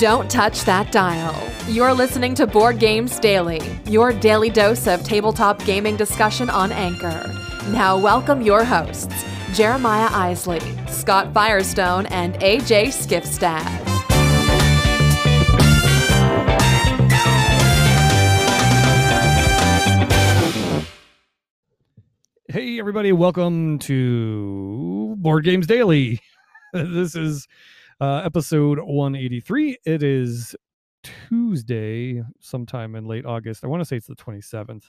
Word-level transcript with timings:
Don't 0.00 0.30
touch 0.30 0.64
that 0.64 0.90
dial. 0.92 1.36
You're 1.68 1.92
listening 1.92 2.34
to 2.36 2.46
Board 2.46 2.78
Games 2.78 3.18
Daily, 3.18 3.60
your 3.84 4.14
daily 4.14 4.48
dose 4.48 4.86
of 4.86 5.04
tabletop 5.04 5.62
gaming 5.66 5.94
discussion 5.96 6.48
on 6.48 6.72
Anchor. 6.72 7.30
Now, 7.68 7.98
welcome 7.98 8.40
your 8.40 8.64
hosts, 8.64 9.14
Jeremiah 9.52 10.08
Isley, 10.10 10.62
Scott 10.88 11.34
Firestone, 11.34 12.06
and 12.06 12.32
AJ 12.36 12.86
Skifstad. 12.86 13.60
Hey, 22.48 22.78
everybody, 22.78 23.12
welcome 23.12 23.78
to 23.80 25.14
Board 25.18 25.44
Games 25.44 25.66
Daily. 25.66 26.20
this 26.72 27.14
is 27.14 27.46
uh, 28.00 28.22
episode 28.24 28.78
183. 28.78 29.78
It 29.84 30.02
is 30.02 30.56
Tuesday, 31.02 32.22
sometime 32.40 32.94
in 32.94 33.04
late 33.04 33.26
August. 33.26 33.62
I 33.62 33.66
want 33.66 33.82
to 33.82 33.84
say 33.84 33.96
it's 33.96 34.06
the 34.06 34.14
27th, 34.14 34.84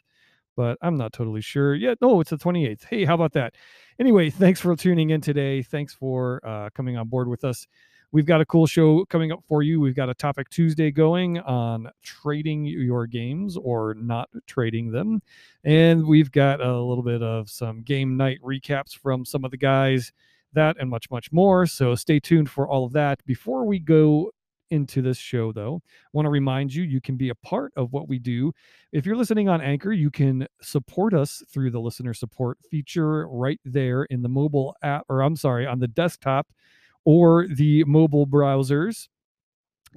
but 0.55 0.77
I'm 0.81 0.97
not 0.97 1.11
totally 1.11 1.41
sure 1.41 1.75
yet. 1.75 1.97
No, 2.01 2.21
it's 2.21 2.29
the 2.29 2.37
28th. 2.37 2.85
Hey, 2.85 3.03
how 3.03 3.15
about 3.15 3.33
that? 3.33 3.55
Anyway, 3.99 4.29
thanks 4.29 4.61
for 4.61 4.75
tuning 4.75 5.09
in 5.09 5.19
today. 5.19 5.61
Thanks 5.61 5.93
for 5.93 6.39
uh, 6.45 6.69
coming 6.73 6.97
on 6.97 7.09
board 7.09 7.27
with 7.27 7.43
us. 7.43 7.67
We've 8.13 8.25
got 8.25 8.41
a 8.41 8.45
cool 8.45 8.65
show 8.65 9.05
coming 9.05 9.31
up 9.31 9.41
for 9.47 9.61
you. 9.61 9.79
We've 9.79 9.95
got 9.95 10.09
a 10.09 10.13
topic 10.13 10.49
Tuesday 10.49 10.91
going 10.91 11.39
on 11.39 11.89
trading 12.03 12.65
your 12.65 13.07
games 13.07 13.55
or 13.57 13.93
not 13.93 14.29
trading 14.47 14.91
them. 14.91 15.21
And 15.63 16.05
we've 16.05 16.31
got 16.31 16.61
a 16.61 16.81
little 16.81 17.03
bit 17.03 17.23
of 17.23 17.49
some 17.49 17.83
game 17.83 18.17
night 18.17 18.39
recaps 18.41 18.97
from 18.97 19.23
some 19.23 19.45
of 19.45 19.51
the 19.51 19.57
guys 19.57 20.11
that 20.53 20.77
and 20.79 20.89
much, 20.89 21.09
much 21.09 21.31
more. 21.31 21.65
So 21.65 21.95
stay 21.95 22.19
tuned 22.19 22.49
for 22.49 22.67
all 22.67 22.85
of 22.85 22.93
that. 22.93 23.23
Before 23.25 23.65
we 23.65 23.79
go 23.79 24.31
into 24.71 25.01
this 25.01 25.17
show, 25.17 25.51
though, 25.51 25.81
I 25.85 26.09
want 26.13 26.25
to 26.25 26.29
remind 26.29 26.73
you 26.73 26.83
you 26.83 27.01
can 27.01 27.17
be 27.17 27.29
a 27.29 27.35
part 27.35 27.73
of 27.75 27.91
what 27.91 28.07
we 28.07 28.19
do. 28.19 28.53
If 28.91 29.05
you're 29.05 29.17
listening 29.17 29.49
on 29.49 29.61
Anchor, 29.61 29.91
you 29.91 30.09
can 30.09 30.47
support 30.61 31.13
us 31.13 31.43
through 31.51 31.71
the 31.71 31.79
listener 31.79 32.13
support 32.13 32.57
feature 32.69 33.27
right 33.27 33.59
there 33.65 34.03
in 34.05 34.21
the 34.21 34.29
mobile 34.29 34.75
app, 34.81 35.05
or 35.09 35.21
I'm 35.21 35.35
sorry, 35.35 35.67
on 35.67 35.79
the 35.79 35.89
desktop 35.89 36.47
or 37.03 37.47
the 37.47 37.83
mobile 37.83 38.25
browsers. 38.25 39.07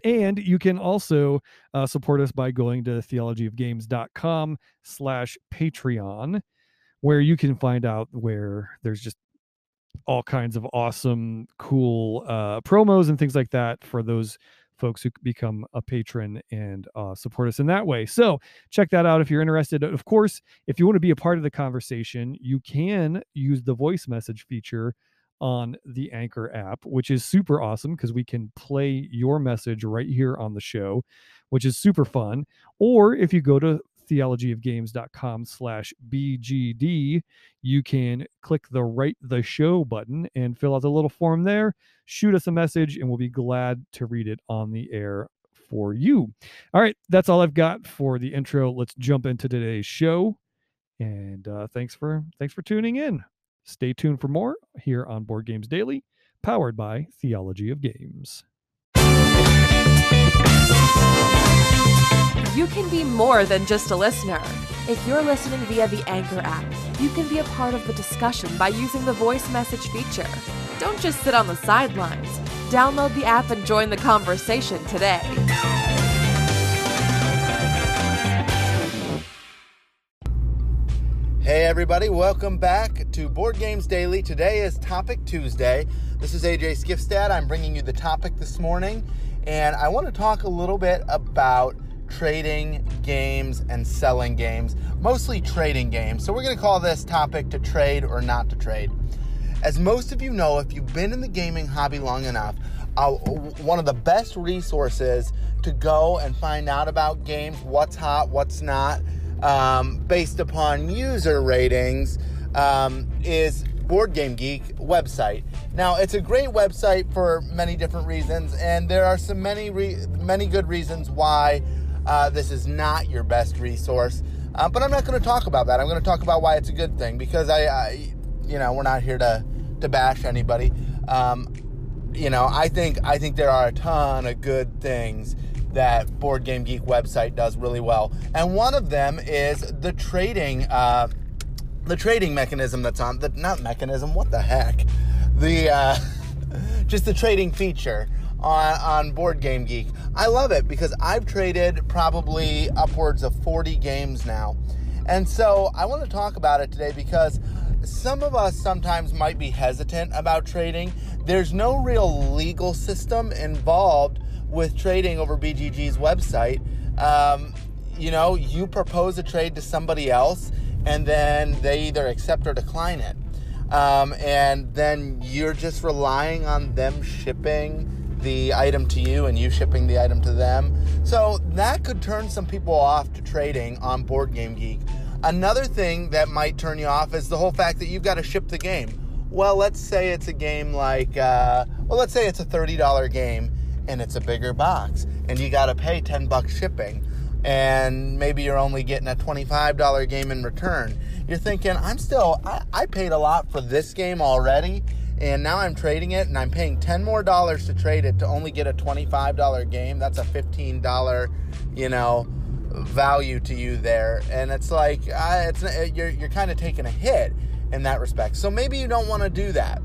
And 0.03 0.39
you 0.39 0.59
can 0.59 0.77
also 0.77 1.41
uh, 1.73 1.87
support 1.87 2.21
us 2.21 2.33
by 2.33 2.51
going 2.51 2.83
to 2.85 2.91
theologyofgames.com 2.93 4.59
slash 4.83 5.39
Patreon, 5.53 6.41
where 7.01 7.21
you 7.21 7.37
can 7.37 7.55
find 7.55 7.85
out 7.85 8.09
where 8.11 8.71
there's 8.83 9.01
just 9.01 9.17
all 10.07 10.23
kinds 10.23 10.57
of 10.57 10.67
awesome, 10.73 11.47
cool 11.59 12.25
uh, 12.29 12.61
promos 12.61 13.09
and 13.09 13.19
things 13.19 13.35
like 13.35 13.51
that 13.51 13.83
for 13.85 14.03
those 14.03 14.39
folks 14.79 15.03
who 15.03 15.11
become 15.23 15.65
a 15.73 15.81
patron 15.81 16.41
and 16.51 16.89
uh, 16.95 17.15
support 17.15 17.49
us 17.49 17.61
in 17.61 17.67
that 17.67 17.87
way. 17.87 18.07
So 18.07 18.39
check 18.71 18.91
that 18.91 19.07
out 19.07 19.21
if 19.21 19.31
you're 19.31 19.41
interested. 19.41 19.83
Of 19.83 20.05
course, 20.05 20.43
if 20.67 20.79
you 20.79 20.87
want 20.87 20.97
to 20.97 21.01
be 21.01 21.11
a 21.11 21.17
part 21.17 21.39
of 21.39 21.45
the 21.45 21.51
conversation, 21.51 22.37
you 22.41 22.61
can 22.61 23.23
use 23.35 23.63
the 23.63 23.75
voice 23.75 24.09
message 24.09 24.47
feature 24.47 24.95
on 25.41 25.77
the 25.85 26.11
Anchor 26.13 26.55
app, 26.55 26.81
which 26.85 27.11
is 27.11 27.25
super 27.25 27.61
awesome 27.61 27.95
because 27.95 28.13
we 28.13 28.25
can 28.25 28.51
play 28.57 29.09
your 29.11 29.39
message 29.39 29.85
right 29.85 30.09
here 30.09 30.37
on 30.37 30.55
the 30.55 30.61
show, 30.61 31.03
which 31.51 31.65
is 31.65 31.77
super 31.77 32.05
fun. 32.05 32.45
Or 32.79 33.15
if 33.15 33.33
you 33.33 33.41
go 33.41 33.59
to 33.59 33.81
theologyofgames.com 34.09 35.45
slash 35.45 35.93
bgd 36.09 37.23
you 37.63 37.83
can 37.83 38.27
click 38.43 38.65
the 38.71 38.83
write 38.83 39.17
the 39.23 39.43
show 39.43 39.85
button 39.85 40.29
and 40.35 40.59
fill 40.59 40.75
out 40.75 40.83
the 40.83 40.91
little 40.91 41.09
form 41.09 41.45
there. 41.45 41.75
Shoot 42.05 42.35
us 42.35 42.47
a 42.47 42.53
message 42.53 42.97
and 42.97 43.09
we'll 43.09 43.19
be 43.19 43.31
glad 43.31 43.85
to 43.93 44.07
read 44.07 44.29
it 44.29 44.39
on 44.49 44.71
the 44.71 44.89
air 44.93 45.29
for 45.71 45.95
you. 45.95 46.33
All 46.75 46.83
right 46.83 46.97
that's 47.09 47.29
all 47.29 47.41
i've 47.41 47.55
got 47.55 47.87
for 47.87 48.19
the 48.19 48.35
intro. 48.35 48.71
Let's 48.71 48.95
jump 48.95 49.27
into 49.27 49.49
today's 49.49 49.87
show. 49.87 50.39
And 51.01 51.49
uh, 51.49 51.67
thanks 51.69 51.95
for 51.95 52.25
thanks 52.39 52.55
for 52.55 52.63
tuning 52.63 52.97
in. 52.97 53.25
Stay 53.65 53.93
tuned 53.93 54.21
for 54.21 54.29
more 54.29 54.57
here 54.83 55.05
on 55.07 55.25
board 55.25 55.47
games 55.47 55.67
daily 55.67 56.05
powered 56.43 56.77
by 56.77 57.07
theology 57.19 57.71
of 57.71 57.81
games 57.81 58.45
You 62.55 62.67
can 62.67 62.89
be 62.89 63.05
more 63.05 63.45
than 63.45 63.65
just 63.65 63.91
a 63.91 63.97
listener. 63.97 64.41
If 64.89 65.03
you're 65.07 65.23
listening 65.23 65.61
via 65.61 65.87
the 65.89 66.03
Anchor 66.09 66.41
app, 66.41 66.65
you 67.01 67.09
can 67.11 67.29
be 67.29 67.39
a 67.39 67.45
part 67.45 67.75
of 67.75 67.87
the 67.87 67.93
discussion 67.93 68.51
by 68.59 68.69
using 68.69 69.05
the 69.05 69.13
voice 69.13 69.49
message 69.53 69.89
feature. 69.89 70.27
Don't 70.81 70.99
just 71.01 71.21
sit 71.23 71.35
on 71.35 71.47
the 71.47 71.57
sidelines. 71.57 72.39
Download 72.71 73.15
the 73.15 73.25
app 73.25 73.51
and 73.51 73.65
join 73.65 73.89
the 73.89 73.97
conversation 73.97 74.85
today. 74.87 75.21
Hey 81.41 81.67
everybody, 81.67 82.09
welcome 82.09 82.59
back 82.59 83.11
to 83.13 83.29
Board 83.29 83.59
Games 83.59 83.87
Daily. 83.87 84.23
Today 84.23 84.61
is 84.61 84.79
Topic 84.79 85.25
Tuesday. 85.25 85.87
This 86.19 86.35
is 86.35 86.43
AJ 86.43 86.83
Skifstad. 86.83 87.31
I'm 87.31 87.47
bringing 87.47 87.77
you 87.77 87.83
the 87.83 87.93
topic 87.93 88.35
this 88.37 88.59
morning, 88.59 89.07
and 89.47 89.77
I 89.77 89.89
want 89.89 90.07
to 90.07 90.13
talk 90.13 90.43
a 90.45 90.49
little 90.49 90.79
bit 90.79 91.03
about 91.07 91.77
trading 92.19 92.87
games 93.03 93.65
and 93.69 93.87
selling 93.87 94.37
games, 94.37 94.77
mostly 95.01 95.41
trading 95.41 95.91
games. 95.91 96.25
So 96.25 96.33
we're 96.33 96.45
going 96.45 96.57
to 96.57 96.61
call 96.61 96.79
this 96.79 97.03
topic 97.03 97.51
to 97.51 97.59
trade 97.59 98.05
or 98.05 98.21
not 98.21 98.49
to 98.51 98.57
trade. 98.57 98.91
As 99.63 99.81
most 99.81 100.13
of 100.13 100.23
you 100.23 100.31
know, 100.31 100.59
if 100.61 100.73
you've 100.73 100.93
been 100.95 101.13
in 101.13 101.21
the 101.21 101.29
gaming 101.29 101.67
hobby 101.67 101.99
long 101.99 102.25
enough, 102.25 102.55
uh, 102.97 103.11
one 103.11 103.81
of 103.81 103.85
the 103.85 103.95
best 103.95 104.37
resources 104.37 105.33
to 105.63 105.73
go 105.73 106.19
and 106.19 106.37
find 106.37 106.69
out 106.69 106.87
about 106.87 107.25
games, 107.25 107.57
what's 107.63 107.97
hot, 107.97 108.29
what's 108.29 108.63
not, 108.63 109.01
um, 109.43 109.99
based 110.07 110.39
upon 110.39 110.89
user 110.89 111.43
ratings, 111.43 112.19
um, 112.55 113.09
is 113.25 113.65
Board 113.87 114.13
Game 114.13 114.37
Geek 114.37 114.77
website. 114.77 115.43
Now, 115.75 115.97
it's 115.97 116.15
a 116.15 116.21
great 116.21 116.49
website 116.51 117.13
for 117.13 117.43
many 117.53 117.75
different 117.77 118.07
reasons, 118.07 118.55
and 118.55 118.89
there 118.89 119.05
are 119.05 119.19
some 119.19 119.43
many 119.43 119.71
re- 119.71 119.97
many 120.21 120.47
good 120.47 120.69
reasons 120.69 121.11
why 121.11 121.61
uh, 122.07 122.31
this 122.31 122.51
is 122.51 122.67
not 122.67 123.09
your 123.09 123.23
best 123.23 123.59
resource. 123.59 124.23
Uh, 124.55 124.69
but 124.69 124.83
I'm 124.83 124.91
not 124.91 125.05
going 125.05 125.19
to 125.19 125.25
talk 125.25 125.47
about 125.47 125.67
that. 125.67 125.81
I'm 125.81 125.87
going 125.87 125.99
to 126.01 126.05
talk 126.05 126.23
about 126.23 126.41
why 126.41 126.57
it's 126.57 126.69
a 126.69 126.73
good 126.73 126.97
thing 126.97 127.19
because 127.19 127.49
I, 127.49 127.67
I 127.67 128.15
you 128.47 128.59
know, 128.59 128.73
we're 128.73 128.83
not 128.83 129.03
here 129.03 129.19
to 129.19 129.45
to 129.81 129.89
bash 129.89 130.25
anybody. 130.25 130.73
Um, 131.09 131.53
you 132.13 132.31
know, 132.31 132.47
I 132.51 132.69
think 132.69 132.99
I 133.05 133.19
think 133.19 133.37
there 133.37 133.51
are 133.51 133.69
a 133.69 133.73
ton 133.73 134.27
of 134.27 134.41
good 134.41 134.81
things 134.81 135.35
that 135.73 136.21
Board 136.21 136.45
Game 136.45 136.63
Geek 136.63 136.83
website 136.83 137.35
does 137.35 137.57
really 137.57 137.81
well, 137.81 138.13
and 138.35 138.55
one 138.55 138.75
of 138.75 138.91
them 138.91 139.19
is 139.19 139.61
the 139.81 139.93
trading 139.93 140.65
uh, 140.65 141.09
the 141.85 141.97
trading 141.97 142.35
mechanism 142.35 142.83
that's 142.83 143.01
on 143.01 143.19
the 143.19 143.31
not 143.31 143.61
mechanism. 143.61 144.15
What 144.15 144.31
the 144.31 144.41
heck? 144.41 144.87
The 145.35 145.71
uh, 145.71 145.97
just 146.87 147.05
the 147.05 147.15
trading 147.15 147.51
feature 147.51 148.09
on, 148.45 148.81
on 148.81 149.13
Board 149.13 149.41
Game 149.41 149.65
Geek. 149.65 149.87
I 150.15 150.27
love 150.27 150.53
it 150.53 150.69
because 150.69 150.95
I've 151.01 151.25
traded 151.25 151.89
probably 151.89 152.69
upwards 152.77 153.23
of 153.23 153.35
40 153.43 153.77
games 153.77 154.27
now. 154.27 154.57
And 155.07 155.29
so 155.29 155.71
I 155.75 155.87
want 155.87 156.05
to 156.05 156.09
talk 156.09 156.37
about 156.37 156.61
it 156.61 156.71
today 156.71 156.93
because 156.95 157.41
some 157.83 158.23
of 158.23 158.35
us 158.35 158.57
sometimes 158.57 159.13
might 159.13 159.39
be 159.39 159.51
hesitant 159.51 160.13
about 160.15 160.47
trading. 160.47 160.93
There's 161.25 161.53
no 161.53 161.83
real 161.83 162.35
legal 162.35 162.75
system 162.75 163.33
involved 163.33 164.21
with 164.49 164.77
trading 164.77 165.19
over 165.19 165.37
BGG's 165.37 165.97
website. 165.97 166.61
Um, 167.01 167.55
you 167.99 168.11
know, 168.11 168.35
you 168.35 168.67
propose 168.67 169.19
a 169.19 169.23
trade 169.23 169.55
to 169.57 169.63
somebody 169.63 170.11
else, 170.11 170.53
and 170.85 171.07
then 171.07 171.61
they 171.63 171.85
either 171.85 172.07
accept 172.07 172.47
or 172.47 172.53
decline 172.53 173.01
it. 173.01 173.17
Um, 173.73 174.15
and 174.21 174.73
then 174.75 175.21
you're 175.23 175.55
just 175.55 175.83
relying 175.83 176.47
on 176.47 176.75
them 176.75 177.03
shipping 177.03 177.94
the 178.25 178.55
item 178.55 178.87
to 178.89 179.01
you 179.01 179.27
and 179.27 179.39
you 179.39 179.51
shipping 179.51 179.87
the 179.87 180.03
item 180.03 180.21
to 180.23 180.33
them. 180.33 180.75
So 181.05 181.39
that 181.51 181.85
could 181.85 182.03
turn 182.03 182.29
some 182.29 182.47
people 182.47 182.75
off 182.75 183.13
to 183.13 183.23
trading 183.23 183.79
on 183.79 184.03
Board 184.03 184.35
Game 184.35 184.55
Geek. 184.55 184.81
Another 185.23 185.65
thing 185.65 186.11
that 186.11 186.29
might 186.29 186.59
turn 186.59 186.79
you 186.79 186.87
off 186.87 187.15
is 187.15 187.29
the 187.29 187.37
whole 187.37 187.53
fact 187.53 187.79
that 187.79 187.87
you've 187.87 188.03
got 188.03 188.15
to 188.15 188.23
ship 188.23 188.49
the 188.49 188.59
game. 188.59 189.01
Well, 189.31 189.57
let's 189.57 189.79
say 189.79 190.11
it's 190.11 190.29
a 190.29 190.33
game 190.33 190.73
like, 190.73 191.17
uh, 191.17 191.67
well, 191.87 191.99
let's 191.99 192.13
say 192.13 192.27
it's 192.27 192.41
a 192.41 192.45
$30 192.45 193.13
game 193.13 193.53
and 193.87 194.01
it's 194.01 194.17
a 194.17 194.21
bigger 194.21 194.53
box 194.53 195.07
and 195.29 195.39
you 195.39 195.51
got 195.51 195.67
to 195.67 195.75
pay 195.75 196.01
10 196.01 196.27
bucks 196.27 196.59
shipping 196.59 197.07
and 197.45 198.19
maybe 198.19 198.43
you're 198.43 198.59
only 198.59 198.83
getting 198.83 199.09
a 199.09 199.15
$25 199.15 200.09
game 200.09 200.31
in 200.31 200.43
return. 200.43 200.99
You're 201.29 201.39
thinking, 201.39 201.77
I'm 201.77 201.99
still, 201.99 202.41
I, 202.45 202.63
I 202.73 202.87
paid 202.87 203.13
a 203.13 203.19
lot 203.19 203.51
for 203.53 203.61
this 203.61 203.93
game 203.93 204.23
already 204.23 204.83
and 205.19 205.43
now 205.43 205.59
I'm 205.59 205.75
trading 205.75 206.13
it 206.13 206.27
and 206.27 206.37
I'm 206.37 206.51
paying 206.51 206.79
10 206.81 207.05
more 207.05 207.23
dollars 207.23 207.67
to 207.67 207.75
trade 207.75 208.05
it 208.05 208.19
to 208.19 208.27
only 208.27 208.51
get 208.51 208.67
a 208.67 208.73
$25 208.73 209.71
game. 209.71 209.99
That's 209.99 210.19
a 210.19 210.25
$15, 210.25 211.29
you 211.77 211.89
know, 211.89 212.27
value 212.73 213.39
to 213.41 213.55
you 213.55 213.77
there. 213.77 214.23
And 214.31 214.51
it's 214.51 214.71
like 214.71 215.03
uh, 215.13 215.47
it's 215.49 215.63
you're 215.95 216.09
you're 216.09 216.29
kind 216.29 216.51
of 216.51 216.57
taking 216.57 216.87
a 216.87 216.91
hit 216.91 217.33
in 217.73 217.85
that 217.85 218.01
respect. 218.01 218.37
So 218.37 218.51
maybe 218.51 218.79
you 218.79 218.89
don't 218.89 219.09
want 219.09 219.23
to 219.23 219.31
do 219.31 219.53
that. 219.53 219.81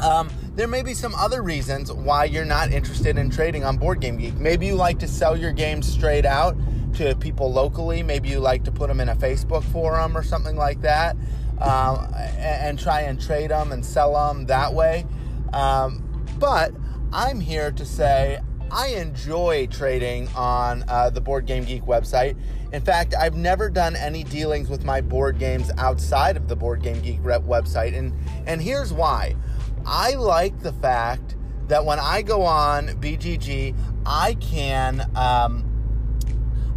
Um, 0.00 0.28
there 0.54 0.68
may 0.68 0.82
be 0.82 0.94
some 0.94 1.14
other 1.14 1.42
reasons 1.42 1.92
why 1.92 2.24
you're 2.24 2.44
not 2.44 2.72
interested 2.72 3.16
in 3.16 3.30
trading 3.30 3.64
on 3.64 3.76
Board 3.76 4.00
Game 4.00 4.16
Geek. 4.16 4.34
Maybe 4.34 4.66
you 4.66 4.74
like 4.74 4.98
to 5.00 5.08
sell 5.08 5.36
your 5.36 5.52
games 5.52 5.90
straight 5.90 6.26
out 6.26 6.56
to 6.94 7.14
people 7.16 7.52
locally. 7.52 8.02
Maybe 8.02 8.28
you 8.28 8.40
like 8.40 8.64
to 8.64 8.72
put 8.72 8.88
them 8.88 9.00
in 9.00 9.08
a 9.08 9.16
Facebook 9.16 9.64
forum 9.64 10.16
or 10.16 10.22
something 10.22 10.56
like 10.56 10.80
that 10.82 11.16
um, 11.64 12.12
and, 12.38 12.78
try 12.78 13.02
and 13.02 13.20
trade 13.20 13.50
them 13.50 13.72
and 13.72 13.84
sell 13.84 14.12
them 14.14 14.46
that 14.46 14.72
way. 14.72 15.06
Um, 15.52 16.26
but 16.38 16.72
I'm 17.12 17.40
here 17.40 17.70
to 17.72 17.84
say 17.84 18.40
I 18.70 18.88
enjoy 18.88 19.68
trading 19.68 20.28
on 20.34 20.84
uh, 20.88 21.10
the 21.10 21.20
Board 21.20 21.46
Game 21.46 21.64
Geek 21.64 21.84
website. 21.84 22.36
In 22.72 22.82
fact, 22.82 23.14
I've 23.14 23.36
never 23.36 23.70
done 23.70 23.94
any 23.94 24.24
dealings 24.24 24.68
with 24.68 24.84
my 24.84 25.00
board 25.00 25.38
games 25.38 25.70
outside 25.78 26.36
of 26.36 26.48
the 26.48 26.56
Board 26.56 26.82
Game 26.82 27.00
Geek 27.00 27.22
website, 27.22 27.96
and 27.96 28.12
and 28.46 28.60
here's 28.60 28.92
why. 28.92 29.36
I 29.86 30.14
like 30.14 30.58
the 30.60 30.72
fact 30.72 31.36
that 31.68 31.84
when 31.84 32.00
I 32.00 32.22
go 32.22 32.42
on 32.42 32.88
BGG, 32.88 33.76
I 34.04 34.34
can 34.34 35.08
um, 35.14 35.64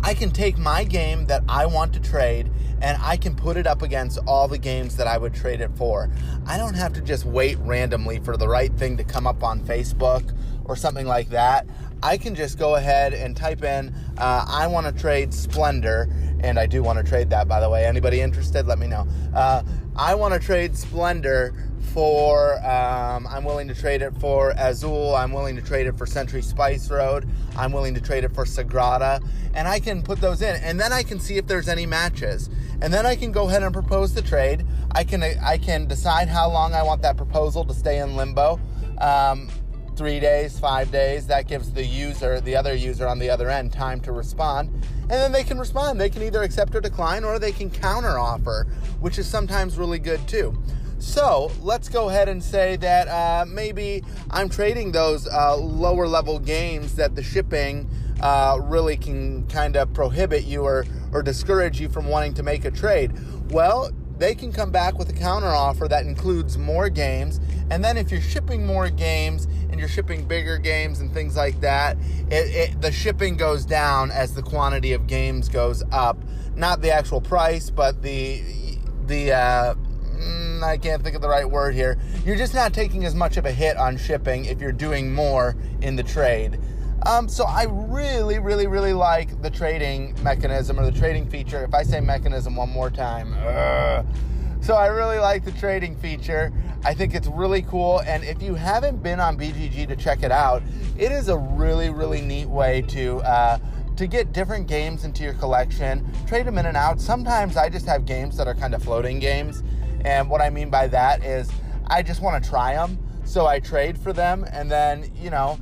I 0.03 0.13
can 0.13 0.31
take 0.31 0.57
my 0.57 0.83
game 0.83 1.25
that 1.25 1.43
I 1.49 1.65
want 1.65 1.93
to 1.93 1.99
trade 1.99 2.49
and 2.81 2.97
I 3.01 3.17
can 3.17 3.35
put 3.35 3.57
it 3.57 3.65
up 3.65 3.81
against 3.81 4.19
all 4.27 4.47
the 4.47 4.57
games 4.57 4.95
that 4.97 5.07
I 5.07 5.17
would 5.17 5.33
trade 5.33 5.61
it 5.61 5.71
for. 5.75 6.09
I 6.45 6.57
don't 6.57 6.75
have 6.75 6.93
to 6.93 7.01
just 7.01 7.25
wait 7.25 7.57
randomly 7.59 8.19
for 8.19 8.37
the 8.37 8.47
right 8.47 8.71
thing 8.73 8.97
to 8.97 9.03
come 9.03 9.25
up 9.25 9.43
on 9.43 9.61
Facebook 9.61 10.35
or 10.65 10.75
something 10.75 11.07
like 11.07 11.29
that. 11.29 11.67
I 12.03 12.17
can 12.17 12.35
just 12.35 12.59
go 12.59 12.75
ahead 12.75 13.13
and 13.13 13.35
type 13.35 13.63
in, 13.63 13.93
uh, 14.17 14.45
I 14.47 14.67
want 14.67 14.85
to 14.85 15.01
trade 15.01 15.33
Splendor, 15.33 16.07
and 16.41 16.59
I 16.59 16.67
do 16.67 16.83
want 16.83 16.99
to 16.99 17.03
trade 17.03 17.31
that, 17.31 17.47
by 17.47 17.59
the 17.59 17.69
way. 17.69 17.85
Anybody 17.85 18.21
interested? 18.21 18.67
Let 18.67 18.77
me 18.77 18.85
know. 18.85 19.07
Uh, 19.33 19.63
I 19.95 20.13
want 20.13 20.35
to 20.35 20.39
trade 20.39 20.77
Splendor 20.77 21.66
for, 21.97 22.63
um, 22.63 23.25
I'm 23.25 23.43
willing 23.43 23.67
to 23.69 23.73
trade 23.73 24.03
it 24.03 24.13
for 24.19 24.53
Azul. 24.55 25.15
I'm 25.15 25.31
willing 25.31 25.55
to 25.55 25.63
trade 25.63 25.87
it 25.87 25.97
for 25.97 26.05
Century 26.05 26.43
Spice 26.43 26.91
Road. 26.91 27.27
I'm 27.55 27.71
willing 27.71 27.95
to 27.95 28.01
trade 28.01 28.23
it 28.23 28.35
for 28.35 28.45
Sagrada. 28.45 29.19
And 29.55 29.67
I 29.67 29.79
can 29.79 30.03
put 30.03 30.21
those 30.21 30.43
in. 30.43 30.57
And 30.57 30.79
then 30.79 30.93
I 30.93 31.01
can 31.01 31.19
see 31.19 31.37
if 31.37 31.47
there's 31.47 31.67
any 31.67 31.87
matches. 31.87 32.51
And 32.83 32.93
then 32.93 33.07
I 33.07 33.15
can 33.15 33.31
go 33.31 33.47
ahead 33.49 33.63
and 33.63 33.73
propose 33.73 34.13
the 34.13 34.21
trade. 34.21 34.63
I 34.91 35.03
can, 35.03 35.23
I 35.23 35.57
can 35.57 35.87
decide 35.87 36.27
how 36.27 36.51
long 36.51 36.75
I 36.75 36.83
want 36.83 37.01
that 37.01 37.17
proposal 37.17 37.65
to 37.65 37.73
stay 37.73 37.97
in 37.97 38.15
limbo. 38.15 38.59
Um, 38.99 39.49
three 39.95 40.19
days, 40.19 40.59
five 40.59 40.91
days. 40.91 41.25
That 41.25 41.47
gives 41.47 41.71
the 41.71 41.83
user, 41.83 42.39
the 42.39 42.55
other 42.55 42.75
user 42.75 43.07
on 43.07 43.17
the 43.17 43.31
other 43.31 43.49
end, 43.49 43.73
time 43.73 44.01
to 44.01 44.11
respond. 44.11 44.69
And 45.01 45.09
then 45.09 45.31
they 45.31 45.43
can 45.43 45.57
respond. 45.57 45.99
They 45.99 46.11
can 46.11 46.21
either 46.21 46.43
accept 46.43 46.75
or 46.75 46.79
decline, 46.79 47.23
or 47.23 47.39
they 47.39 47.51
can 47.51 47.71
counter 47.71 48.19
offer, 48.19 48.67
which 48.99 49.17
is 49.17 49.25
sometimes 49.25 49.79
really 49.79 49.97
good 49.97 50.27
too. 50.27 50.55
So 50.99 51.51
let's 51.61 51.89
go 51.89 52.09
ahead 52.09 52.27
and 52.27 52.43
say 52.43 52.75
that 52.77 53.07
uh, 53.07 53.45
maybe 53.47 54.03
I'm 54.31 54.49
trading 54.49 54.91
those 54.91 55.27
uh, 55.27 55.55
lower 55.55 56.07
level 56.07 56.39
games 56.39 56.95
that 56.95 57.15
the 57.15 57.23
shipping 57.23 57.89
uh, 58.21 58.59
really 58.63 58.97
can 58.97 59.47
kind 59.47 59.75
of 59.75 59.93
prohibit 59.93 60.45
you 60.45 60.63
or, 60.63 60.85
or 61.11 61.21
discourage 61.21 61.79
you 61.79 61.89
from 61.89 62.07
wanting 62.07 62.33
to 62.35 62.43
make 62.43 62.65
a 62.65 62.71
trade. 62.71 63.11
Well, 63.51 63.91
they 64.17 64.33
can 64.33 64.51
come 64.51 64.71
back 64.71 64.97
with 64.97 65.09
a 65.09 65.13
counter 65.13 65.47
offer 65.47 65.87
that 65.87 66.05
includes 66.05 66.57
more 66.57 66.89
games. 66.89 67.39
And 67.69 67.83
then 67.83 67.97
if 67.97 68.11
you're 68.11 68.21
shipping 68.21 68.65
more 68.65 68.89
games 68.89 69.45
and 69.69 69.79
you're 69.79 69.89
shipping 69.89 70.25
bigger 70.25 70.57
games 70.57 70.99
and 70.99 71.13
things 71.13 71.37
like 71.37 71.59
that, 71.61 71.97
it, 72.31 72.33
it, 72.71 72.81
the 72.81 72.91
shipping 72.91 73.37
goes 73.37 73.65
down 73.65 74.09
as 74.09 74.33
the 74.33 74.41
quantity 74.41 74.93
of 74.93 75.05
games 75.05 75.49
goes 75.49 75.83
up. 75.91 76.17
Not 76.55 76.81
the 76.81 76.91
actual 76.91 77.21
price, 77.21 77.69
but 77.69 78.01
the 78.01 78.41
the 79.05 79.31
uh, 79.31 79.75
mm, 80.59 80.63
I 80.63 80.77
can't 80.77 81.03
think 81.03 81.15
of 81.15 81.21
the 81.21 81.29
right 81.29 81.49
word 81.49 81.73
here. 81.73 81.97
You're 82.25 82.35
just 82.35 82.53
not 82.53 82.73
taking 82.73 83.05
as 83.05 83.15
much 83.15 83.37
of 83.37 83.45
a 83.45 83.51
hit 83.51 83.77
on 83.77 83.97
shipping 83.97 84.45
if 84.45 84.59
you're 84.59 84.71
doing 84.71 85.13
more 85.13 85.55
in 85.81 85.95
the 85.95 86.03
trade. 86.03 86.59
Um, 87.05 87.29
so 87.29 87.45
I 87.45 87.65
really, 87.69 88.39
really, 88.39 88.67
really 88.67 88.93
like 88.93 89.41
the 89.41 89.49
trading 89.49 90.15
mechanism 90.23 90.79
or 90.79 90.89
the 90.89 90.97
trading 90.97 91.29
feature. 91.29 91.63
If 91.63 91.73
I 91.73 91.83
say 91.83 91.99
mechanism 91.99 92.55
one 92.55 92.69
more 92.69 92.89
time, 92.89 93.35
uh, 93.37 94.03
so 94.61 94.75
I 94.75 94.87
really 94.87 95.19
like 95.19 95.45
the 95.45 95.51
trading 95.53 95.95
feature. 95.95 96.51
I 96.83 96.93
think 96.93 97.13
it's 97.13 97.27
really 97.27 97.61
cool. 97.61 98.01
And 98.01 98.23
if 98.23 98.41
you 98.41 98.55
haven't 98.55 99.03
been 99.03 99.19
on 99.19 99.37
BGG 99.37 99.87
to 99.87 99.95
check 99.95 100.23
it 100.23 100.31
out, 100.31 100.63
it 100.97 101.11
is 101.11 101.29
a 101.29 101.37
really, 101.37 101.89
really 101.89 102.21
neat 102.21 102.47
way 102.47 102.81
to. 102.89 103.19
Uh, 103.19 103.59
to 103.97 104.05
get 104.05 104.31
different 104.31 104.67
games 104.67 105.05
into 105.05 105.23
your 105.23 105.33
collection, 105.33 106.05
trade 106.27 106.45
them 106.45 106.59
in 106.59 106.67
and 106.67 106.77
out. 106.77 107.01
Sometimes 107.01 107.57
I 107.57 107.67
just 107.67 107.87
have 107.87 108.05
games 108.05 108.37
that 108.37 108.47
are 108.47 108.53
kind 108.53 108.75
of 108.75 108.83
floating 108.83 109.17
games. 109.17 109.63
And 110.05 110.29
what 110.29 110.41
I 110.41 110.49
mean 110.49 110.69
by 110.69 110.87
that 110.87 111.23
is 111.23 111.49
I 111.87 112.01
just 112.03 112.21
want 112.21 112.43
to 112.43 112.49
try 112.49 112.75
them. 112.75 112.97
So 113.25 113.45
I 113.45 113.59
trade 113.59 113.97
for 113.97 114.13
them. 114.13 114.45
And 114.51 114.71
then, 114.71 115.11
you 115.15 115.29
know, 115.29 115.59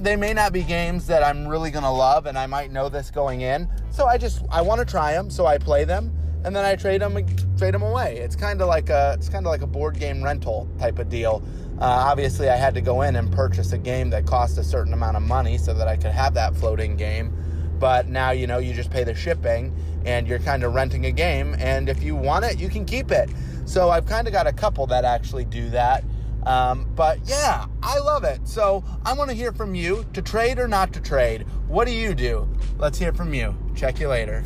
they 0.00 0.16
may 0.16 0.32
not 0.32 0.52
be 0.52 0.62
games 0.62 1.06
that 1.06 1.22
I'm 1.22 1.46
really 1.46 1.70
going 1.70 1.84
to 1.84 1.90
love 1.90 2.26
and 2.26 2.36
I 2.36 2.46
might 2.46 2.72
know 2.72 2.88
this 2.88 3.10
going 3.10 3.42
in. 3.42 3.68
So 3.90 4.06
I 4.06 4.18
just, 4.18 4.42
I 4.50 4.62
want 4.62 4.80
to 4.80 4.84
try 4.84 5.12
them. 5.12 5.30
So 5.30 5.46
I 5.46 5.58
play 5.58 5.84
them 5.84 6.12
and 6.46 6.54
then 6.54 6.64
I 6.64 6.76
trade 6.76 7.02
them 7.02 7.18
trade 7.58 7.74
them 7.74 7.82
away. 7.82 8.18
It's 8.18 8.36
kind 8.36 8.62
of 8.62 8.68
like 8.68 8.88
a 8.88 9.16
it's 9.18 9.28
kind 9.28 9.44
of 9.44 9.50
like 9.50 9.62
a 9.62 9.66
board 9.66 9.98
game 9.98 10.22
rental 10.22 10.68
type 10.78 11.00
of 11.00 11.08
deal. 11.08 11.42
Uh, 11.80 11.84
obviously, 11.84 12.48
I 12.48 12.54
had 12.54 12.72
to 12.74 12.80
go 12.80 13.02
in 13.02 13.16
and 13.16 13.30
purchase 13.32 13.72
a 13.72 13.78
game 13.78 14.10
that 14.10 14.26
cost 14.26 14.56
a 14.56 14.62
certain 14.62 14.92
amount 14.92 15.16
of 15.16 15.24
money 15.24 15.58
so 15.58 15.74
that 15.74 15.88
I 15.88 15.96
could 15.96 16.12
have 16.12 16.34
that 16.34 16.54
floating 16.54 16.96
game. 16.96 17.36
But 17.80 18.06
now 18.08 18.30
you 18.30 18.46
know 18.46 18.58
you 18.58 18.74
just 18.74 18.90
pay 18.90 19.02
the 19.02 19.14
shipping 19.14 19.74
and 20.06 20.28
you're 20.28 20.38
kind 20.38 20.62
of 20.62 20.72
renting 20.72 21.06
a 21.06 21.10
game. 21.10 21.56
And 21.58 21.88
if 21.88 22.00
you 22.02 22.14
want 22.14 22.44
it, 22.44 22.60
you 22.60 22.68
can 22.68 22.84
keep 22.84 23.10
it. 23.10 23.28
So 23.66 23.90
I've 23.90 24.06
kind 24.06 24.26
of 24.28 24.32
got 24.32 24.46
a 24.46 24.52
couple 24.52 24.86
that 24.86 25.04
actually 25.04 25.44
do 25.44 25.68
that. 25.70 26.04
Um, 26.44 26.88
but 26.94 27.18
yeah, 27.24 27.66
I 27.82 27.98
love 27.98 28.22
it. 28.22 28.46
So 28.46 28.84
I 29.04 29.12
want 29.12 29.28
to 29.30 29.36
hear 29.36 29.52
from 29.52 29.74
you 29.74 30.06
to 30.12 30.22
trade 30.22 30.60
or 30.60 30.68
not 30.68 30.92
to 30.92 31.00
trade. 31.00 31.42
What 31.66 31.86
do 31.86 31.92
you 31.92 32.14
do? 32.14 32.48
Let's 32.78 32.98
hear 32.98 33.12
from 33.12 33.34
you. 33.34 33.54
Check 33.74 33.98
you 33.98 34.08
later. 34.08 34.44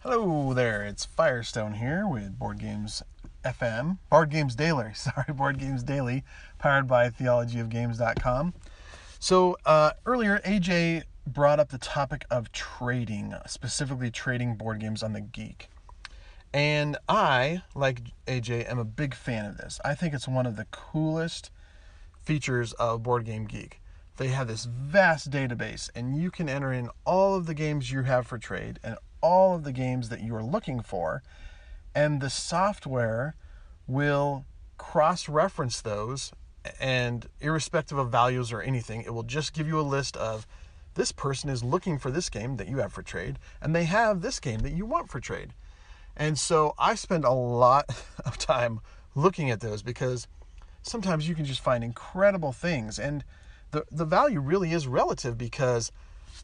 Hello 0.00 0.54
there, 0.54 0.84
it's 0.84 1.06
Firestone 1.06 1.72
here 1.74 2.06
with 2.06 2.38
Board 2.38 2.60
Games 2.60 3.02
FM, 3.44 3.98
Board 4.10 4.30
Games 4.30 4.54
Daily, 4.54 4.90
sorry, 4.94 5.32
Board 5.34 5.58
Games 5.58 5.82
Daily, 5.82 6.22
powered 6.58 6.86
by 6.86 7.08
theologyofgames.com. 7.08 8.52
So 9.24 9.56
uh, 9.64 9.92
earlier, 10.04 10.42
AJ 10.44 11.04
brought 11.26 11.58
up 11.58 11.70
the 11.70 11.78
topic 11.78 12.26
of 12.30 12.52
trading, 12.52 13.32
specifically 13.46 14.10
trading 14.10 14.54
board 14.56 14.80
games 14.80 15.02
on 15.02 15.14
the 15.14 15.22
Geek. 15.22 15.70
And 16.52 16.98
I, 17.08 17.62
like 17.74 18.02
AJ, 18.26 18.70
am 18.70 18.78
a 18.78 18.84
big 18.84 19.14
fan 19.14 19.46
of 19.46 19.56
this. 19.56 19.80
I 19.82 19.94
think 19.94 20.12
it's 20.12 20.28
one 20.28 20.44
of 20.44 20.56
the 20.56 20.66
coolest 20.66 21.50
features 22.22 22.74
of 22.74 23.02
Board 23.02 23.24
Game 23.24 23.46
Geek. 23.46 23.80
They 24.18 24.28
have 24.28 24.46
this 24.46 24.66
vast 24.66 25.30
database, 25.30 25.88
and 25.94 26.18
you 26.18 26.30
can 26.30 26.50
enter 26.50 26.70
in 26.70 26.90
all 27.06 27.34
of 27.34 27.46
the 27.46 27.54
games 27.54 27.90
you 27.90 28.02
have 28.02 28.26
for 28.26 28.36
trade 28.36 28.78
and 28.84 28.98
all 29.22 29.56
of 29.56 29.64
the 29.64 29.72
games 29.72 30.10
that 30.10 30.20
you 30.20 30.34
are 30.36 30.44
looking 30.44 30.82
for, 30.82 31.22
and 31.94 32.20
the 32.20 32.28
software 32.28 33.36
will 33.86 34.44
cross 34.76 35.30
reference 35.30 35.80
those. 35.80 36.30
And 36.80 37.26
irrespective 37.40 37.98
of 37.98 38.10
values 38.10 38.52
or 38.52 38.62
anything, 38.62 39.02
it 39.02 39.12
will 39.12 39.22
just 39.22 39.52
give 39.52 39.66
you 39.66 39.78
a 39.78 39.82
list 39.82 40.16
of 40.16 40.46
this 40.94 41.12
person 41.12 41.50
is 41.50 41.64
looking 41.64 41.98
for 41.98 42.10
this 42.10 42.30
game 42.30 42.56
that 42.56 42.68
you 42.68 42.78
have 42.78 42.92
for 42.92 43.02
trade, 43.02 43.38
and 43.60 43.74
they 43.74 43.84
have 43.84 44.20
this 44.20 44.38
game 44.40 44.60
that 44.60 44.72
you 44.72 44.86
want 44.86 45.10
for 45.10 45.20
trade. 45.20 45.52
And 46.16 46.38
so 46.38 46.74
I 46.78 46.94
spend 46.94 47.24
a 47.24 47.32
lot 47.32 47.86
of 48.24 48.38
time 48.38 48.80
looking 49.14 49.50
at 49.50 49.60
those 49.60 49.82
because 49.82 50.26
sometimes 50.82 51.28
you 51.28 51.34
can 51.34 51.44
just 51.44 51.60
find 51.60 51.82
incredible 51.82 52.52
things. 52.52 52.98
And 52.98 53.24
the, 53.72 53.84
the 53.90 54.04
value 54.04 54.40
really 54.40 54.72
is 54.72 54.86
relative 54.86 55.36
because 55.36 55.90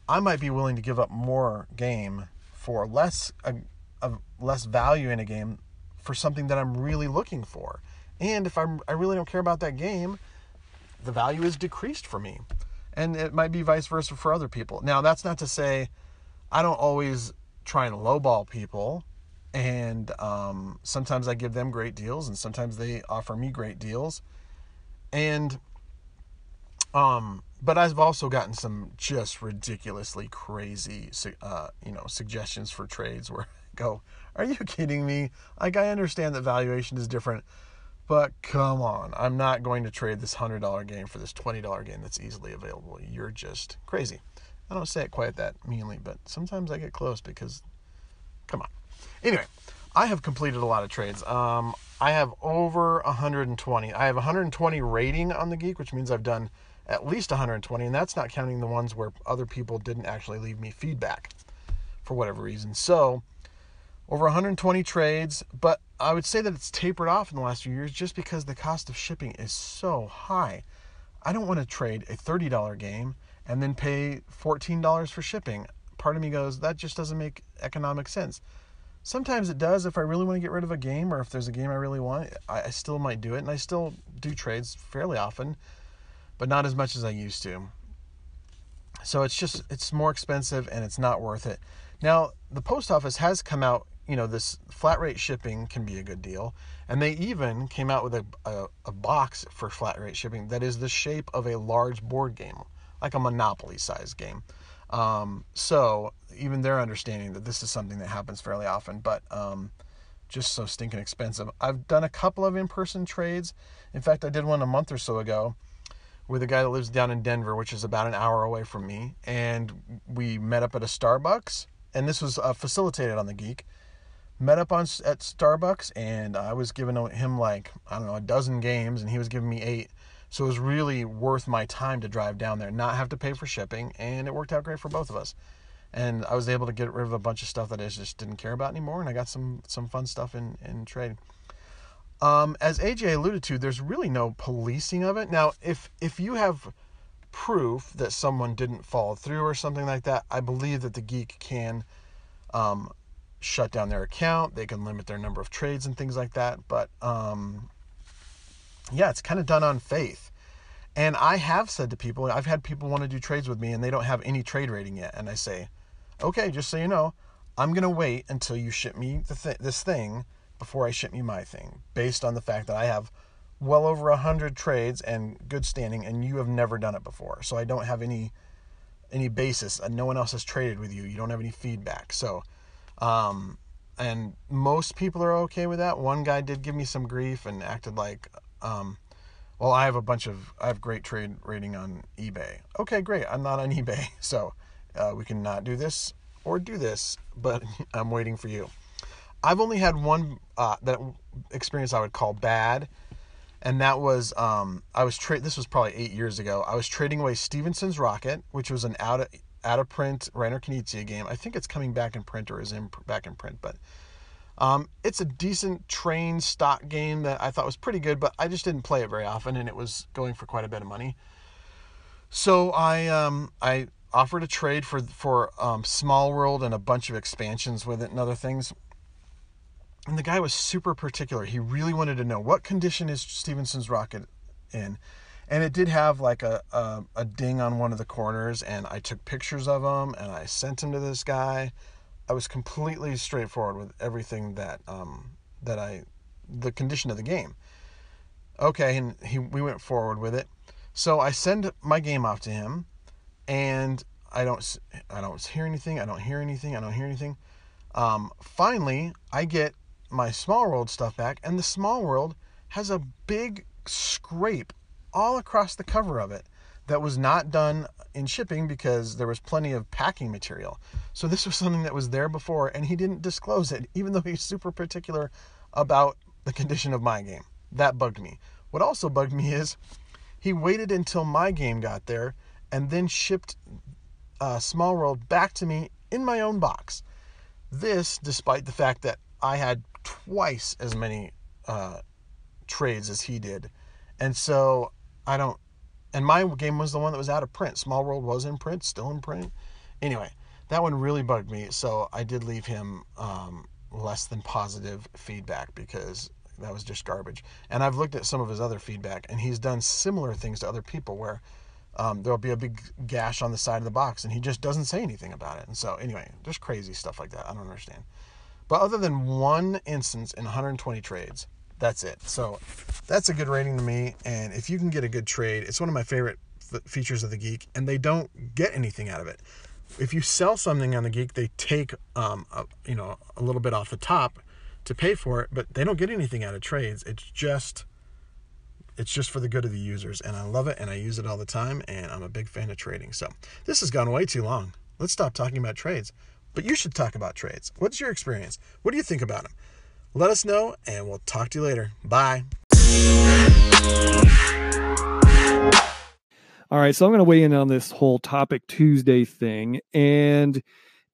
I 0.07 0.19
might 0.19 0.39
be 0.39 0.49
willing 0.49 0.75
to 0.75 0.81
give 0.81 0.99
up 0.99 1.09
more 1.09 1.67
game 1.75 2.25
for 2.53 2.85
less 2.87 3.31
uh, 3.43 3.53
a, 4.01 4.09
a 4.09 4.17
less 4.39 4.65
value 4.65 5.09
in 5.09 5.19
a 5.19 5.25
game 5.25 5.59
for 5.99 6.13
something 6.13 6.47
that 6.47 6.57
I'm 6.57 6.77
really 6.77 7.07
looking 7.07 7.43
for. 7.43 7.81
And 8.21 8.45
if 8.45 8.57
I'm 8.57 8.79
I 8.87 8.93
really 8.93 9.15
don't 9.15 9.27
care 9.27 9.41
about 9.41 9.59
that 9.61 9.75
game, 9.75 10.19
the 11.03 11.11
value 11.11 11.41
is 11.43 11.57
decreased 11.57 12.05
for 12.05 12.19
me. 12.19 12.39
And 12.93 13.15
it 13.15 13.33
might 13.33 13.51
be 13.51 13.63
vice 13.63 13.87
versa 13.87 14.15
for 14.15 14.31
other 14.33 14.47
people. 14.47 14.81
Now 14.83 15.01
that's 15.01 15.25
not 15.25 15.39
to 15.39 15.47
say 15.47 15.89
I 16.51 16.61
don't 16.61 16.79
always 16.79 17.33
try 17.65 17.87
and 17.87 17.95
lowball 17.95 18.47
people 18.47 19.03
and 19.53 20.11
um, 20.19 20.79
sometimes 20.83 21.27
I 21.27 21.33
give 21.33 21.53
them 21.53 21.71
great 21.71 21.95
deals 21.95 22.27
and 22.27 22.37
sometimes 22.37 22.77
they 22.77 23.01
offer 23.09 23.35
me 23.35 23.49
great 23.49 23.79
deals. 23.79 24.21
And 25.11 25.59
um 26.93 27.43
but 27.63 27.77
I've 27.77 27.99
also 27.99 28.27
gotten 28.27 28.53
some 28.53 28.91
just 28.97 29.41
ridiculously 29.41 30.27
crazy, 30.29 31.11
uh, 31.41 31.67
you 31.85 31.91
know, 31.91 32.05
suggestions 32.07 32.71
for 32.71 32.87
trades 32.87 33.29
where 33.29 33.41
I 33.73 33.75
go, 33.75 34.01
"Are 34.35 34.43
you 34.43 34.55
kidding 34.55 35.05
me? 35.05 35.29
Like, 35.59 35.77
I 35.77 35.89
understand 35.89 36.33
that 36.33 36.41
valuation 36.41 36.97
is 36.97 37.07
different, 37.07 37.43
but 38.11 38.33
come 38.41 38.81
on, 38.81 39.13
I'm 39.15 39.37
not 39.37 39.63
going 39.63 39.85
to 39.85 39.89
trade 39.89 40.19
this 40.19 40.33
hundred 40.33 40.59
dollar 40.59 40.83
game 40.83 41.07
for 41.07 41.17
this 41.17 41.31
twenty 41.31 41.61
dollar 41.61 41.81
game 41.81 41.99
that's 42.01 42.19
easily 42.19 42.51
available. 42.51 42.99
You're 43.01 43.31
just 43.31 43.77
crazy." 43.85 44.19
I 44.69 44.73
don't 44.73 44.85
say 44.85 45.03
it 45.03 45.11
quite 45.11 45.37
that 45.37 45.55
meanly, 45.65 45.97
but 46.03 46.17
sometimes 46.25 46.71
I 46.71 46.77
get 46.77 46.91
close 46.91 47.21
because, 47.21 47.63
come 48.47 48.61
on. 48.61 48.67
Anyway, 49.23 49.45
I 49.95 50.07
have 50.07 50.23
completed 50.23 50.57
a 50.57 50.65
lot 50.65 50.83
of 50.83 50.89
trades. 50.89 51.23
Um, 51.23 51.73
I 52.01 52.11
have 52.11 52.33
over 52.41 53.01
120. 53.05 53.93
I 53.93 54.05
have 54.07 54.15
120 54.15 54.81
rating 54.81 55.31
on 55.31 55.49
the 55.49 55.55
Geek, 55.55 55.79
which 55.79 55.93
means 55.93 56.11
I've 56.11 56.21
done 56.21 56.49
at 56.87 57.07
least 57.07 57.31
120, 57.31 57.85
and 57.85 57.95
that's 57.95 58.17
not 58.17 58.27
counting 58.27 58.59
the 58.59 58.67
ones 58.67 58.93
where 58.93 59.13
other 59.25 59.45
people 59.45 59.77
didn't 59.77 60.05
actually 60.05 60.39
leave 60.39 60.59
me 60.59 60.69
feedback 60.69 61.29
for 62.03 62.15
whatever 62.15 62.41
reason. 62.41 62.73
So, 62.73 63.23
over 64.11 64.25
120 64.25 64.83
trades, 64.83 65.41
but 65.57 65.79
I 65.97 66.13
would 66.13 66.25
say 66.25 66.41
that 66.41 66.53
it's 66.53 66.69
tapered 66.69 67.07
off 67.07 67.31
in 67.31 67.37
the 67.37 67.41
last 67.41 67.63
few 67.63 67.71
years 67.71 67.91
just 67.91 68.13
because 68.13 68.43
the 68.43 68.53
cost 68.53 68.89
of 68.89 68.97
shipping 68.97 69.31
is 69.39 69.53
so 69.53 70.05
high. 70.07 70.63
I 71.23 71.31
don't 71.31 71.47
want 71.47 71.61
to 71.61 71.65
trade 71.65 72.03
a 72.09 72.17
$30 72.17 72.77
game 72.77 73.15
and 73.47 73.63
then 73.63 73.73
pay 73.73 74.19
$14 74.29 75.09
for 75.09 75.21
shipping. 75.21 75.65
Part 75.97 76.17
of 76.17 76.21
me 76.21 76.29
goes, 76.29 76.59
that 76.59 76.75
just 76.75 76.97
doesn't 76.97 77.17
make 77.17 77.43
economic 77.61 78.09
sense. 78.09 78.41
Sometimes 79.01 79.49
it 79.49 79.57
does 79.57 79.85
if 79.85 79.97
I 79.97 80.01
really 80.01 80.25
want 80.25 80.35
to 80.35 80.41
get 80.41 80.51
rid 80.51 80.65
of 80.65 80.71
a 80.71 80.77
game 80.77 81.13
or 81.13 81.21
if 81.21 81.29
there's 81.29 81.47
a 81.47 81.51
game 81.51 81.69
I 81.69 81.75
really 81.75 82.01
want, 82.01 82.33
I, 82.49 82.69
still 82.69 82.99
might 82.99 83.21
do 83.21 83.35
it. 83.35 83.39
And 83.39 83.49
I 83.49 83.55
still 83.55 83.93
do 84.19 84.33
trades 84.33 84.75
fairly 84.75 85.17
often, 85.17 85.55
but 86.37 86.49
not 86.49 86.65
as 86.65 86.75
much 86.75 86.97
as 86.97 87.05
I 87.05 87.11
used 87.11 87.43
to. 87.43 87.69
So 89.03 89.23
it's 89.23 89.37
just, 89.37 89.63
it's 89.69 89.93
more 89.93 90.11
expensive 90.11 90.67
and 90.69 90.83
it's 90.83 90.99
not 90.99 91.21
worth 91.21 91.45
it. 91.45 91.59
Now, 92.01 92.31
the 92.51 92.61
post 92.61 92.91
office 92.91 93.17
has 93.17 93.41
come 93.41 93.63
out, 93.63 93.87
you 94.07 94.15
know, 94.15 94.27
this 94.27 94.57
flat 94.69 94.99
rate 94.99 95.19
shipping 95.19 95.67
can 95.67 95.85
be 95.85 95.97
a 95.99 96.03
good 96.03 96.21
deal. 96.21 96.53
And 96.89 97.01
they 97.01 97.11
even 97.11 97.67
came 97.67 97.89
out 97.89 98.03
with 98.03 98.15
a, 98.15 98.25
a, 98.45 98.65
a 98.85 98.91
box 98.91 99.45
for 99.49 99.69
flat 99.69 99.99
rate 99.99 100.17
shipping 100.17 100.49
that 100.49 100.63
is 100.63 100.79
the 100.79 100.89
shape 100.89 101.29
of 101.33 101.47
a 101.47 101.57
large 101.57 102.01
board 102.01 102.35
game 102.35 102.63
like 103.01 103.13
a 103.13 103.19
Monopoly 103.19 103.77
sized 103.77 104.17
game. 104.17 104.43
Um, 104.89 105.45
so 105.53 106.13
even 106.37 106.61
they're 106.61 106.79
understanding 106.79 107.33
that 107.33 107.45
this 107.45 107.63
is 107.63 107.71
something 107.71 107.99
that 107.99 108.07
happens 108.07 108.41
fairly 108.41 108.65
often, 108.65 108.99
but 108.99 109.23
um, 109.31 109.71
just 110.29 110.53
so 110.53 110.65
stinking 110.65 110.99
expensive. 110.99 111.49
I've 111.59 111.87
done 111.87 112.03
a 112.03 112.09
couple 112.09 112.45
of 112.45 112.55
in 112.55 112.67
person 112.67 113.05
trades. 113.05 113.53
In 113.93 114.01
fact, 114.01 114.25
I 114.25 114.29
did 114.29 114.45
one 114.45 114.61
a 114.61 114.65
month 114.65 114.91
or 114.91 114.97
so 114.97 115.19
ago 115.19 115.55
with 116.27 116.43
a 116.43 116.47
guy 116.47 116.61
that 116.61 116.69
lives 116.69 116.89
down 116.89 117.11
in 117.11 117.21
Denver, 117.21 117.55
which 117.55 117.73
is 117.73 117.83
about 117.83 118.07
an 118.07 118.13
hour 118.13 118.43
away 118.43 118.63
from 118.63 118.87
me, 118.87 119.15
and 119.25 120.01
we 120.07 120.37
met 120.37 120.63
up 120.63 120.75
at 120.75 120.83
a 120.83 120.85
Starbucks, 120.85 121.65
and 121.93 122.07
this 122.07 122.21
was 122.21 122.37
uh, 122.39 122.53
facilitated 122.53 123.17
on 123.17 123.25
the 123.25 123.33
Geek. 123.33 123.65
Met 124.41 124.57
up 124.57 124.71
on 124.71 124.81
at 125.05 125.19
Starbucks, 125.19 125.91
and 125.95 126.35
I 126.35 126.53
was 126.53 126.71
giving 126.71 126.95
him 127.11 127.39
like 127.39 127.71
I 127.89 127.97
don't 127.97 128.07
know 128.07 128.15
a 128.15 128.21
dozen 128.21 128.59
games, 128.59 129.01
and 129.01 129.09
he 129.09 129.17
was 129.17 129.29
giving 129.29 129.49
me 129.49 129.61
eight 129.61 129.89
so 130.31 130.45
it 130.45 130.47
was 130.47 130.59
really 130.59 131.03
worth 131.03 131.45
my 131.45 131.65
time 131.65 131.99
to 131.99 132.07
drive 132.07 132.37
down 132.37 132.57
there, 132.57 132.71
not 132.71 132.95
have 132.95 133.09
to 133.09 133.17
pay 133.17 133.33
for 133.33 133.45
shipping, 133.45 133.91
and 133.99 134.29
it 134.29 134.33
worked 134.33 134.53
out 134.53 134.63
great 134.63 134.79
for 134.79 134.87
both 134.87 135.09
of 135.09 135.17
us. 135.17 135.35
And 135.93 136.23
I 136.25 136.35
was 136.35 136.47
able 136.47 136.65
to 136.67 136.71
get 136.71 136.93
rid 136.93 137.03
of 137.03 137.11
a 137.11 137.19
bunch 137.19 137.41
of 137.41 137.49
stuff 137.49 137.67
that 137.67 137.81
I 137.81 137.87
just 137.89 138.17
didn't 138.17 138.37
care 138.37 138.53
about 138.53 138.71
anymore, 138.71 139.01
and 139.01 139.09
I 139.09 139.13
got 139.13 139.27
some 139.27 139.61
some 139.67 139.89
fun 139.89 140.07
stuff 140.07 140.33
in 140.33 140.57
in 140.63 140.85
trade. 140.85 141.17
Um, 142.21 142.55
as 142.61 142.79
AJ 142.79 143.15
alluded 143.15 143.43
to, 143.43 143.57
there's 143.57 143.81
really 143.81 144.09
no 144.09 144.33
policing 144.37 145.03
of 145.03 145.17
it. 145.17 145.29
Now, 145.29 145.51
if 145.61 145.89
if 145.99 146.17
you 146.17 146.35
have 146.35 146.71
proof 147.33 147.91
that 147.95 148.13
someone 148.13 148.55
didn't 148.55 148.85
follow 148.85 149.15
through 149.15 149.41
or 149.41 149.53
something 149.53 149.85
like 149.85 150.03
that, 150.03 150.23
I 150.31 150.39
believe 150.39 150.81
that 150.83 150.93
the 150.93 151.01
geek 151.01 151.35
can 151.39 151.83
um, 152.53 152.89
shut 153.41 153.71
down 153.71 153.89
their 153.89 154.03
account. 154.03 154.55
They 154.55 154.65
can 154.65 154.85
limit 154.85 155.07
their 155.07 155.17
number 155.17 155.41
of 155.41 155.49
trades 155.49 155.85
and 155.85 155.97
things 155.97 156.15
like 156.15 156.33
that. 156.33 156.59
But 156.67 156.89
um, 157.01 157.69
yeah, 158.93 159.09
it's 159.09 159.21
kind 159.21 159.39
of 159.39 159.45
done 159.45 159.63
on 159.63 159.79
faith. 159.79 160.31
And 160.95 161.15
I 161.15 161.37
have 161.37 161.69
said 161.69 161.89
to 161.89 161.97
people, 161.97 162.25
I've 162.25 162.45
had 162.45 162.63
people 162.63 162.89
want 162.89 163.03
to 163.03 163.09
do 163.09 163.19
trades 163.19 163.49
with 163.49 163.59
me 163.59 163.71
and 163.71 163.83
they 163.83 163.89
don't 163.89 164.03
have 164.03 164.21
any 164.23 164.43
trade 164.43 164.69
rating 164.69 164.97
yet. 164.97 165.13
And 165.15 165.29
I 165.29 165.35
say, 165.35 165.69
okay, 166.21 166.51
just 166.51 166.69
so 166.69 166.77
you 166.77 166.87
know, 166.87 167.13
I'm 167.57 167.73
going 167.73 167.83
to 167.83 167.89
wait 167.89 168.25
until 168.29 168.55
you 168.55 168.71
ship 168.71 168.97
me 168.97 169.23
th- 169.27 169.57
this 169.57 169.83
thing 169.83 170.25
before 170.59 170.87
I 170.87 170.91
ship 170.91 171.15
you 171.15 171.23
my 171.23 171.43
thing, 171.43 171.81
based 171.93 172.23
on 172.23 172.33
the 172.33 172.41
fact 172.41 172.67
that 172.67 172.75
I 172.75 172.85
have 172.85 173.11
well 173.59 173.85
over 173.85 174.09
a 174.09 174.17
hundred 174.17 174.55
trades 174.55 175.01
and 175.01 175.37
good 175.47 175.65
standing, 175.65 176.05
and 176.05 176.25
you 176.25 176.37
have 176.37 176.47
never 176.47 176.77
done 176.77 176.95
it 176.95 177.03
before. 177.03 177.41
So 177.43 177.57
I 177.57 177.63
don't 177.63 177.85
have 177.85 178.01
any 178.01 178.31
any 179.11 179.27
basis, 179.27 179.79
and 179.79 179.95
no 179.95 180.05
one 180.05 180.17
else 180.17 180.31
has 180.31 180.43
traded 180.43 180.79
with 180.79 180.93
you. 180.93 181.03
You 181.03 181.17
don't 181.17 181.29
have 181.29 181.39
any 181.39 181.51
feedback. 181.51 182.13
So, 182.13 182.43
um, 183.01 183.57
and 183.97 184.33
most 184.49 184.95
people 184.95 185.23
are 185.23 185.35
okay 185.39 185.67
with 185.67 185.79
that. 185.79 185.97
One 185.99 186.23
guy 186.23 186.41
did 186.41 186.61
give 186.61 186.75
me 186.75 186.85
some 186.85 187.07
grief 187.07 187.45
and 187.45 187.61
acted 187.61 187.97
like 187.97 188.29
um, 188.61 188.97
well, 189.61 189.73
I 189.73 189.85
have 189.85 189.95
a 189.95 190.01
bunch 190.01 190.25
of, 190.25 190.55
I 190.59 190.65
have 190.65 190.81
great 190.81 191.03
trade 191.03 191.35
rating 191.45 191.75
on 191.75 192.01
eBay. 192.17 192.61
Okay, 192.79 193.01
great. 193.01 193.25
I'm 193.29 193.43
not 193.43 193.59
on 193.59 193.71
eBay. 193.75 194.07
So 194.19 194.53
uh, 194.95 195.13
we 195.15 195.23
can 195.23 195.43
not 195.43 195.63
do 195.63 195.75
this 195.75 196.15
or 196.43 196.57
do 196.57 196.79
this, 196.79 197.15
but 197.37 197.61
I'm 197.93 198.09
waiting 198.09 198.37
for 198.37 198.47
you. 198.47 198.71
I've 199.43 199.59
only 199.59 199.77
had 199.77 199.95
one 199.95 200.39
uh, 200.57 200.77
that 200.81 200.99
experience 201.51 201.93
I 201.93 201.99
would 201.99 202.11
call 202.11 202.33
bad, 202.33 202.87
and 203.61 203.79
that 203.81 203.99
was 203.99 204.33
um, 204.35 204.81
I 204.93 205.03
was 205.03 205.17
trade. 205.17 205.43
This 205.43 205.57
was 205.57 205.65
probably 205.67 205.95
eight 205.95 206.11
years 206.11 206.37
ago. 206.37 206.63
I 206.67 206.75
was 206.75 206.87
trading 206.87 207.19
away 207.19 207.33
Stephenson's 207.33 207.97
Rocket, 207.97 208.43
which 208.51 208.69
was 208.69 208.83
an 208.83 208.95
out 208.99 209.21
of 209.21 209.27
out 209.63 209.79
of 209.79 209.89
print 209.89 210.29
Reiner 210.33 210.59
Knizia 210.59 211.05
game. 211.05 211.25
I 211.27 211.35
think 211.35 211.55
it's 211.55 211.67
coming 211.67 211.93
back 211.93 212.15
in 212.15 212.23
print 212.23 212.51
or 212.51 212.59
is 212.59 212.71
in 212.71 212.89
back 213.05 213.27
in 213.27 213.35
print, 213.35 213.59
but 213.61 213.75
um, 214.57 214.89
it's 215.03 215.21
a 215.21 215.25
decent 215.25 215.87
train 215.87 216.39
stock 216.39 216.87
game 216.87 217.23
that 217.23 217.41
I 217.41 217.51
thought 217.51 217.65
was 217.65 217.77
pretty 217.77 217.99
good, 217.99 218.19
but 218.19 218.33
I 218.37 218.47
just 218.47 218.65
didn't 218.65 218.83
play 218.83 219.01
it 219.01 219.09
very 219.09 219.25
often, 219.25 219.55
and 219.55 219.67
it 219.67 219.75
was 219.75 220.07
going 220.13 220.33
for 220.33 220.45
quite 220.45 220.65
a 220.65 220.67
bit 220.67 220.81
of 220.81 220.87
money. 220.87 221.15
So 222.29 222.71
I 222.71 223.07
um, 223.07 223.51
I 223.61 223.87
offered 224.13 224.43
a 224.43 224.47
trade 224.47 224.85
for 224.85 225.01
for 225.01 225.51
um, 225.59 225.83
Small 225.83 226.33
World 226.33 226.63
and 226.63 226.73
a 226.73 226.79
bunch 226.79 227.09
of 227.09 227.15
expansions 227.15 227.85
with 227.85 228.01
it 228.01 228.11
and 228.11 228.19
other 228.19 228.35
things. 228.35 228.73
And 230.07 230.17
the 230.17 230.23
guy 230.23 230.39
was 230.39 230.53
super 230.53 230.95
particular. 230.95 231.45
He 231.45 231.59
really 231.59 231.93
wanted 231.93 232.17
to 232.17 232.23
know 232.23 232.39
what 232.39 232.63
condition 232.63 233.07
is 233.09 233.21
Stephenson's 233.21 233.89
rocket 233.89 234.23
in, 234.73 234.97
and 235.51 235.63
it 235.63 235.73
did 235.73 235.87
have 235.87 236.19
like 236.19 236.41
a, 236.41 236.61
a, 236.71 237.03
a 237.15 237.25
ding 237.25 237.61
on 237.61 237.77
one 237.77 237.91
of 237.91 237.99
the 237.99 238.05
corners. 238.05 238.63
And 238.63 238.87
I 238.87 238.99
took 238.99 239.23
pictures 239.25 239.67
of 239.67 239.83
them 239.83 240.15
and 240.17 240.31
I 240.31 240.45
sent 240.45 240.79
them 240.79 240.91
to 240.93 240.99
this 240.99 241.23
guy 241.23 241.71
I 242.31 242.33
was 242.33 242.47
completely 242.47 243.17
straightforward 243.17 243.75
with 243.75 243.93
everything 243.99 244.55
that 244.55 244.79
um, 244.87 245.31
that 245.63 245.77
I 245.77 246.03
the 246.47 246.71
condition 246.71 247.11
of 247.11 247.17
the 247.17 247.23
game. 247.23 247.55
Okay, 248.57 248.95
and 248.95 249.17
he 249.21 249.37
we 249.37 249.61
went 249.61 249.81
forward 249.81 250.17
with 250.17 250.33
it. 250.33 250.47
So 250.93 251.19
I 251.19 251.31
send 251.31 251.69
my 251.81 251.99
game 251.99 252.25
off 252.25 252.39
to 252.41 252.49
him, 252.49 252.85
and 253.49 254.01
I 254.31 254.45
don't 254.45 254.77
I 255.09 255.19
don't 255.19 255.45
hear 255.45 255.65
anything. 255.65 255.99
I 255.99 256.05
don't 256.05 256.21
hear 256.21 256.39
anything. 256.39 256.73
I 256.73 256.79
don't 256.79 256.93
hear 256.93 257.05
anything. 257.05 257.35
Um, 257.95 258.31
finally, 258.41 259.11
I 259.33 259.43
get 259.43 259.73
my 260.09 260.31
small 260.31 260.71
world 260.71 260.89
stuff 260.89 261.17
back, 261.17 261.41
and 261.43 261.59
the 261.59 261.63
small 261.63 262.01
world 262.01 262.35
has 262.69 262.89
a 262.89 262.99
big 263.27 263.65
scrape 263.85 264.71
all 265.13 265.37
across 265.37 265.75
the 265.75 265.83
cover 265.83 266.19
of 266.19 266.31
it 266.31 266.45
that 266.87 267.01
was 267.01 267.17
not 267.17 267.51
done 267.51 267.87
in 268.13 268.25
shipping 268.25 268.67
because 268.67 269.17
there 269.17 269.27
was 269.27 269.39
plenty 269.39 269.71
of 269.71 269.89
packing 269.91 270.31
material. 270.31 270.79
So 271.13 271.27
this 271.27 271.45
was 271.45 271.55
something 271.55 271.83
that 271.83 271.93
was 271.93 272.09
there 272.09 272.27
before 272.27 272.67
and 272.69 272.85
he 272.85 272.95
didn't 272.95 273.21
disclose 273.21 273.71
it, 273.71 273.89
even 273.93 274.13
though 274.13 274.21
he's 274.21 274.41
super 274.41 274.71
particular 274.71 275.31
about 275.73 276.17
the 276.43 276.53
condition 276.53 276.93
of 276.93 277.01
my 277.01 277.21
game. 277.21 277.43
That 277.71 277.97
bugged 277.97 278.19
me. 278.19 278.39
What 278.71 278.81
also 278.81 279.09
bugged 279.09 279.33
me 279.33 279.53
is 279.53 279.77
he 280.39 280.53
waited 280.53 280.91
until 280.91 281.23
my 281.23 281.51
game 281.51 281.79
got 281.79 282.07
there 282.07 282.35
and 282.71 282.89
then 282.89 283.07
shipped 283.07 283.55
uh, 284.39 284.59
Small 284.59 284.95
World 284.95 285.29
back 285.29 285.53
to 285.53 285.65
me 285.65 285.89
in 286.11 286.25
my 286.25 286.39
own 286.39 286.59
box. 286.59 287.03
This, 287.71 288.17
despite 288.17 288.65
the 288.65 288.71
fact 288.71 289.03
that 289.03 289.19
I 289.41 289.57
had 289.57 289.83
twice 290.03 290.75
as 290.79 290.95
many 290.95 291.31
uh, 291.67 291.99
trades 292.67 293.09
as 293.09 293.21
he 293.21 293.39
did. 293.39 293.69
And 294.19 294.35
so 294.35 294.91
I 295.25 295.37
don't 295.37 295.57
and 296.13 296.25
my 296.25 296.43
game 296.43 296.77
was 296.77 296.91
the 296.91 296.99
one 296.99 297.11
that 297.13 297.17
was 297.17 297.29
out 297.29 297.43
of 297.43 297.53
print. 297.53 297.77
Small 297.77 298.03
World 298.03 298.23
was 298.23 298.45
in 298.45 298.57
print, 298.57 298.83
still 298.83 299.11
in 299.11 299.21
print. 299.21 299.51
Anyway, 300.01 300.29
that 300.69 300.81
one 300.81 300.95
really 300.95 301.23
bugged 301.23 301.49
me. 301.49 301.67
So 301.71 302.09
I 302.11 302.23
did 302.23 302.43
leave 302.43 302.65
him 302.65 303.03
um, 303.17 303.65
less 303.91 304.25
than 304.25 304.41
positive 304.41 305.07
feedback 305.15 305.73
because 305.73 306.29
that 306.59 306.73
was 306.73 306.83
just 306.83 307.05
garbage. 307.05 307.43
And 307.69 307.83
I've 307.83 307.95
looked 307.95 308.15
at 308.15 308.25
some 308.25 308.41
of 308.41 308.49
his 308.49 308.59
other 308.59 308.79
feedback, 308.79 309.25
and 309.29 309.39
he's 309.39 309.59
done 309.59 309.81
similar 309.81 310.33
things 310.33 310.59
to 310.59 310.67
other 310.67 310.81
people 310.81 311.17
where 311.17 311.41
um, 311.97 312.23
there'll 312.23 312.37
be 312.37 312.51
a 312.51 312.57
big 312.57 312.81
gash 313.07 313.41
on 313.41 313.51
the 313.51 313.57
side 313.57 313.77
of 313.77 313.83
the 313.83 313.91
box, 313.91 314.23
and 314.23 314.33
he 314.33 314.39
just 314.39 314.61
doesn't 314.61 314.85
say 314.85 315.01
anything 315.01 315.33
about 315.33 315.59
it. 315.59 315.67
And 315.67 315.77
so, 315.77 315.95
anyway, 315.95 316.29
there's 316.43 316.57
crazy 316.57 316.93
stuff 316.93 317.19
like 317.19 317.31
that. 317.31 317.47
I 317.49 317.53
don't 317.53 317.63
understand. 317.63 318.03
But 318.67 318.81
other 318.81 318.97
than 318.97 319.25
one 319.25 319.79
instance 319.85 320.33
in 320.33 320.43
120 320.45 321.01
trades, 321.01 321.47
that's 321.81 322.05
it. 322.05 322.21
So 322.21 322.59
that's 323.07 323.27
a 323.27 323.33
good 323.33 323.49
rating 323.49 323.75
to 323.77 323.83
me. 323.83 324.15
And 324.23 324.53
if 324.53 324.69
you 324.69 324.77
can 324.77 324.89
get 324.89 325.03
a 325.03 325.09
good 325.09 325.27
trade, 325.27 325.63
it's 325.63 325.81
one 325.81 325.89
of 325.89 325.93
my 325.93 326.03
favorite 326.03 326.39
f- 326.73 326.81
features 326.83 327.23
of 327.23 327.31
the 327.31 327.37
Geek, 327.37 327.67
and 327.75 327.87
they 327.87 327.97
don't 327.97 328.55
get 328.55 328.73
anything 328.73 329.09
out 329.09 329.19
of 329.19 329.27
it. 329.27 329.41
If 329.99 330.13
you 330.13 330.21
sell 330.21 330.55
something 330.55 330.95
on 330.95 331.03
the 331.03 331.09
Geek, 331.09 331.33
they 331.33 331.49
take 331.57 331.93
um, 332.15 332.45
a, 332.55 332.63
you 332.85 332.95
know 332.95 333.17
a 333.35 333.43
little 333.43 333.59
bit 333.59 333.73
off 333.73 333.89
the 333.89 333.97
top 333.97 334.39
to 334.85 334.95
pay 334.95 335.15
for 335.15 335.41
it, 335.41 335.49
but 335.51 335.73
they 335.73 335.83
don't 335.83 335.97
get 335.97 336.09
anything 336.09 336.43
out 336.43 336.55
of 336.55 336.61
trades. 336.61 337.03
It's 337.03 337.23
just 337.23 337.83
it's 338.97 339.11
just 339.11 339.31
for 339.31 339.39
the 339.39 339.49
good 339.49 339.65
of 339.65 339.71
the 339.71 339.79
users. 339.79 340.21
And 340.21 340.35
I 340.35 340.43
love 340.43 340.67
it 340.67 340.77
and 340.79 340.89
I 340.89 340.95
use 340.95 341.17
it 341.17 341.25
all 341.25 341.37
the 341.37 341.45
time. 341.45 341.81
And 341.87 342.11
I'm 342.11 342.23
a 342.23 342.29
big 342.29 342.47
fan 342.47 342.69
of 342.69 342.77
trading. 342.77 343.13
So 343.13 343.27
this 343.65 343.79
has 343.79 343.89
gone 343.89 344.11
way 344.11 344.25
too 344.25 344.43
long. 344.43 344.73
Let's 344.99 345.13
stop 345.13 345.33
talking 345.33 345.57
about 345.57 345.75
trades. 345.75 346.13
But 346.53 346.65
you 346.65 346.75
should 346.75 346.93
talk 346.93 347.15
about 347.15 347.33
trades. 347.33 347.71
What's 347.79 347.99
your 347.99 348.11
experience? 348.11 348.59
What 348.83 348.91
do 348.91 348.97
you 348.97 349.03
think 349.03 349.21
about 349.21 349.43
them? 349.43 349.53
Let 350.13 350.29
us 350.29 350.43
know 350.43 350.75
and 350.85 351.07
we'll 351.07 351.21
talk 351.25 351.49
to 351.49 351.59
you 351.59 351.65
later. 351.65 351.91
Bye. 352.03 352.43
All 356.69 356.79
right, 356.79 356.95
so 356.95 357.05
I'm 357.05 357.11
going 357.11 357.19
to 357.19 357.23
weigh 357.23 357.43
in 357.43 357.53
on 357.53 357.69
this 357.69 357.91
whole 357.91 358.19
topic 358.19 358.67
Tuesday 358.67 359.23
thing. 359.23 359.79
And 359.93 360.61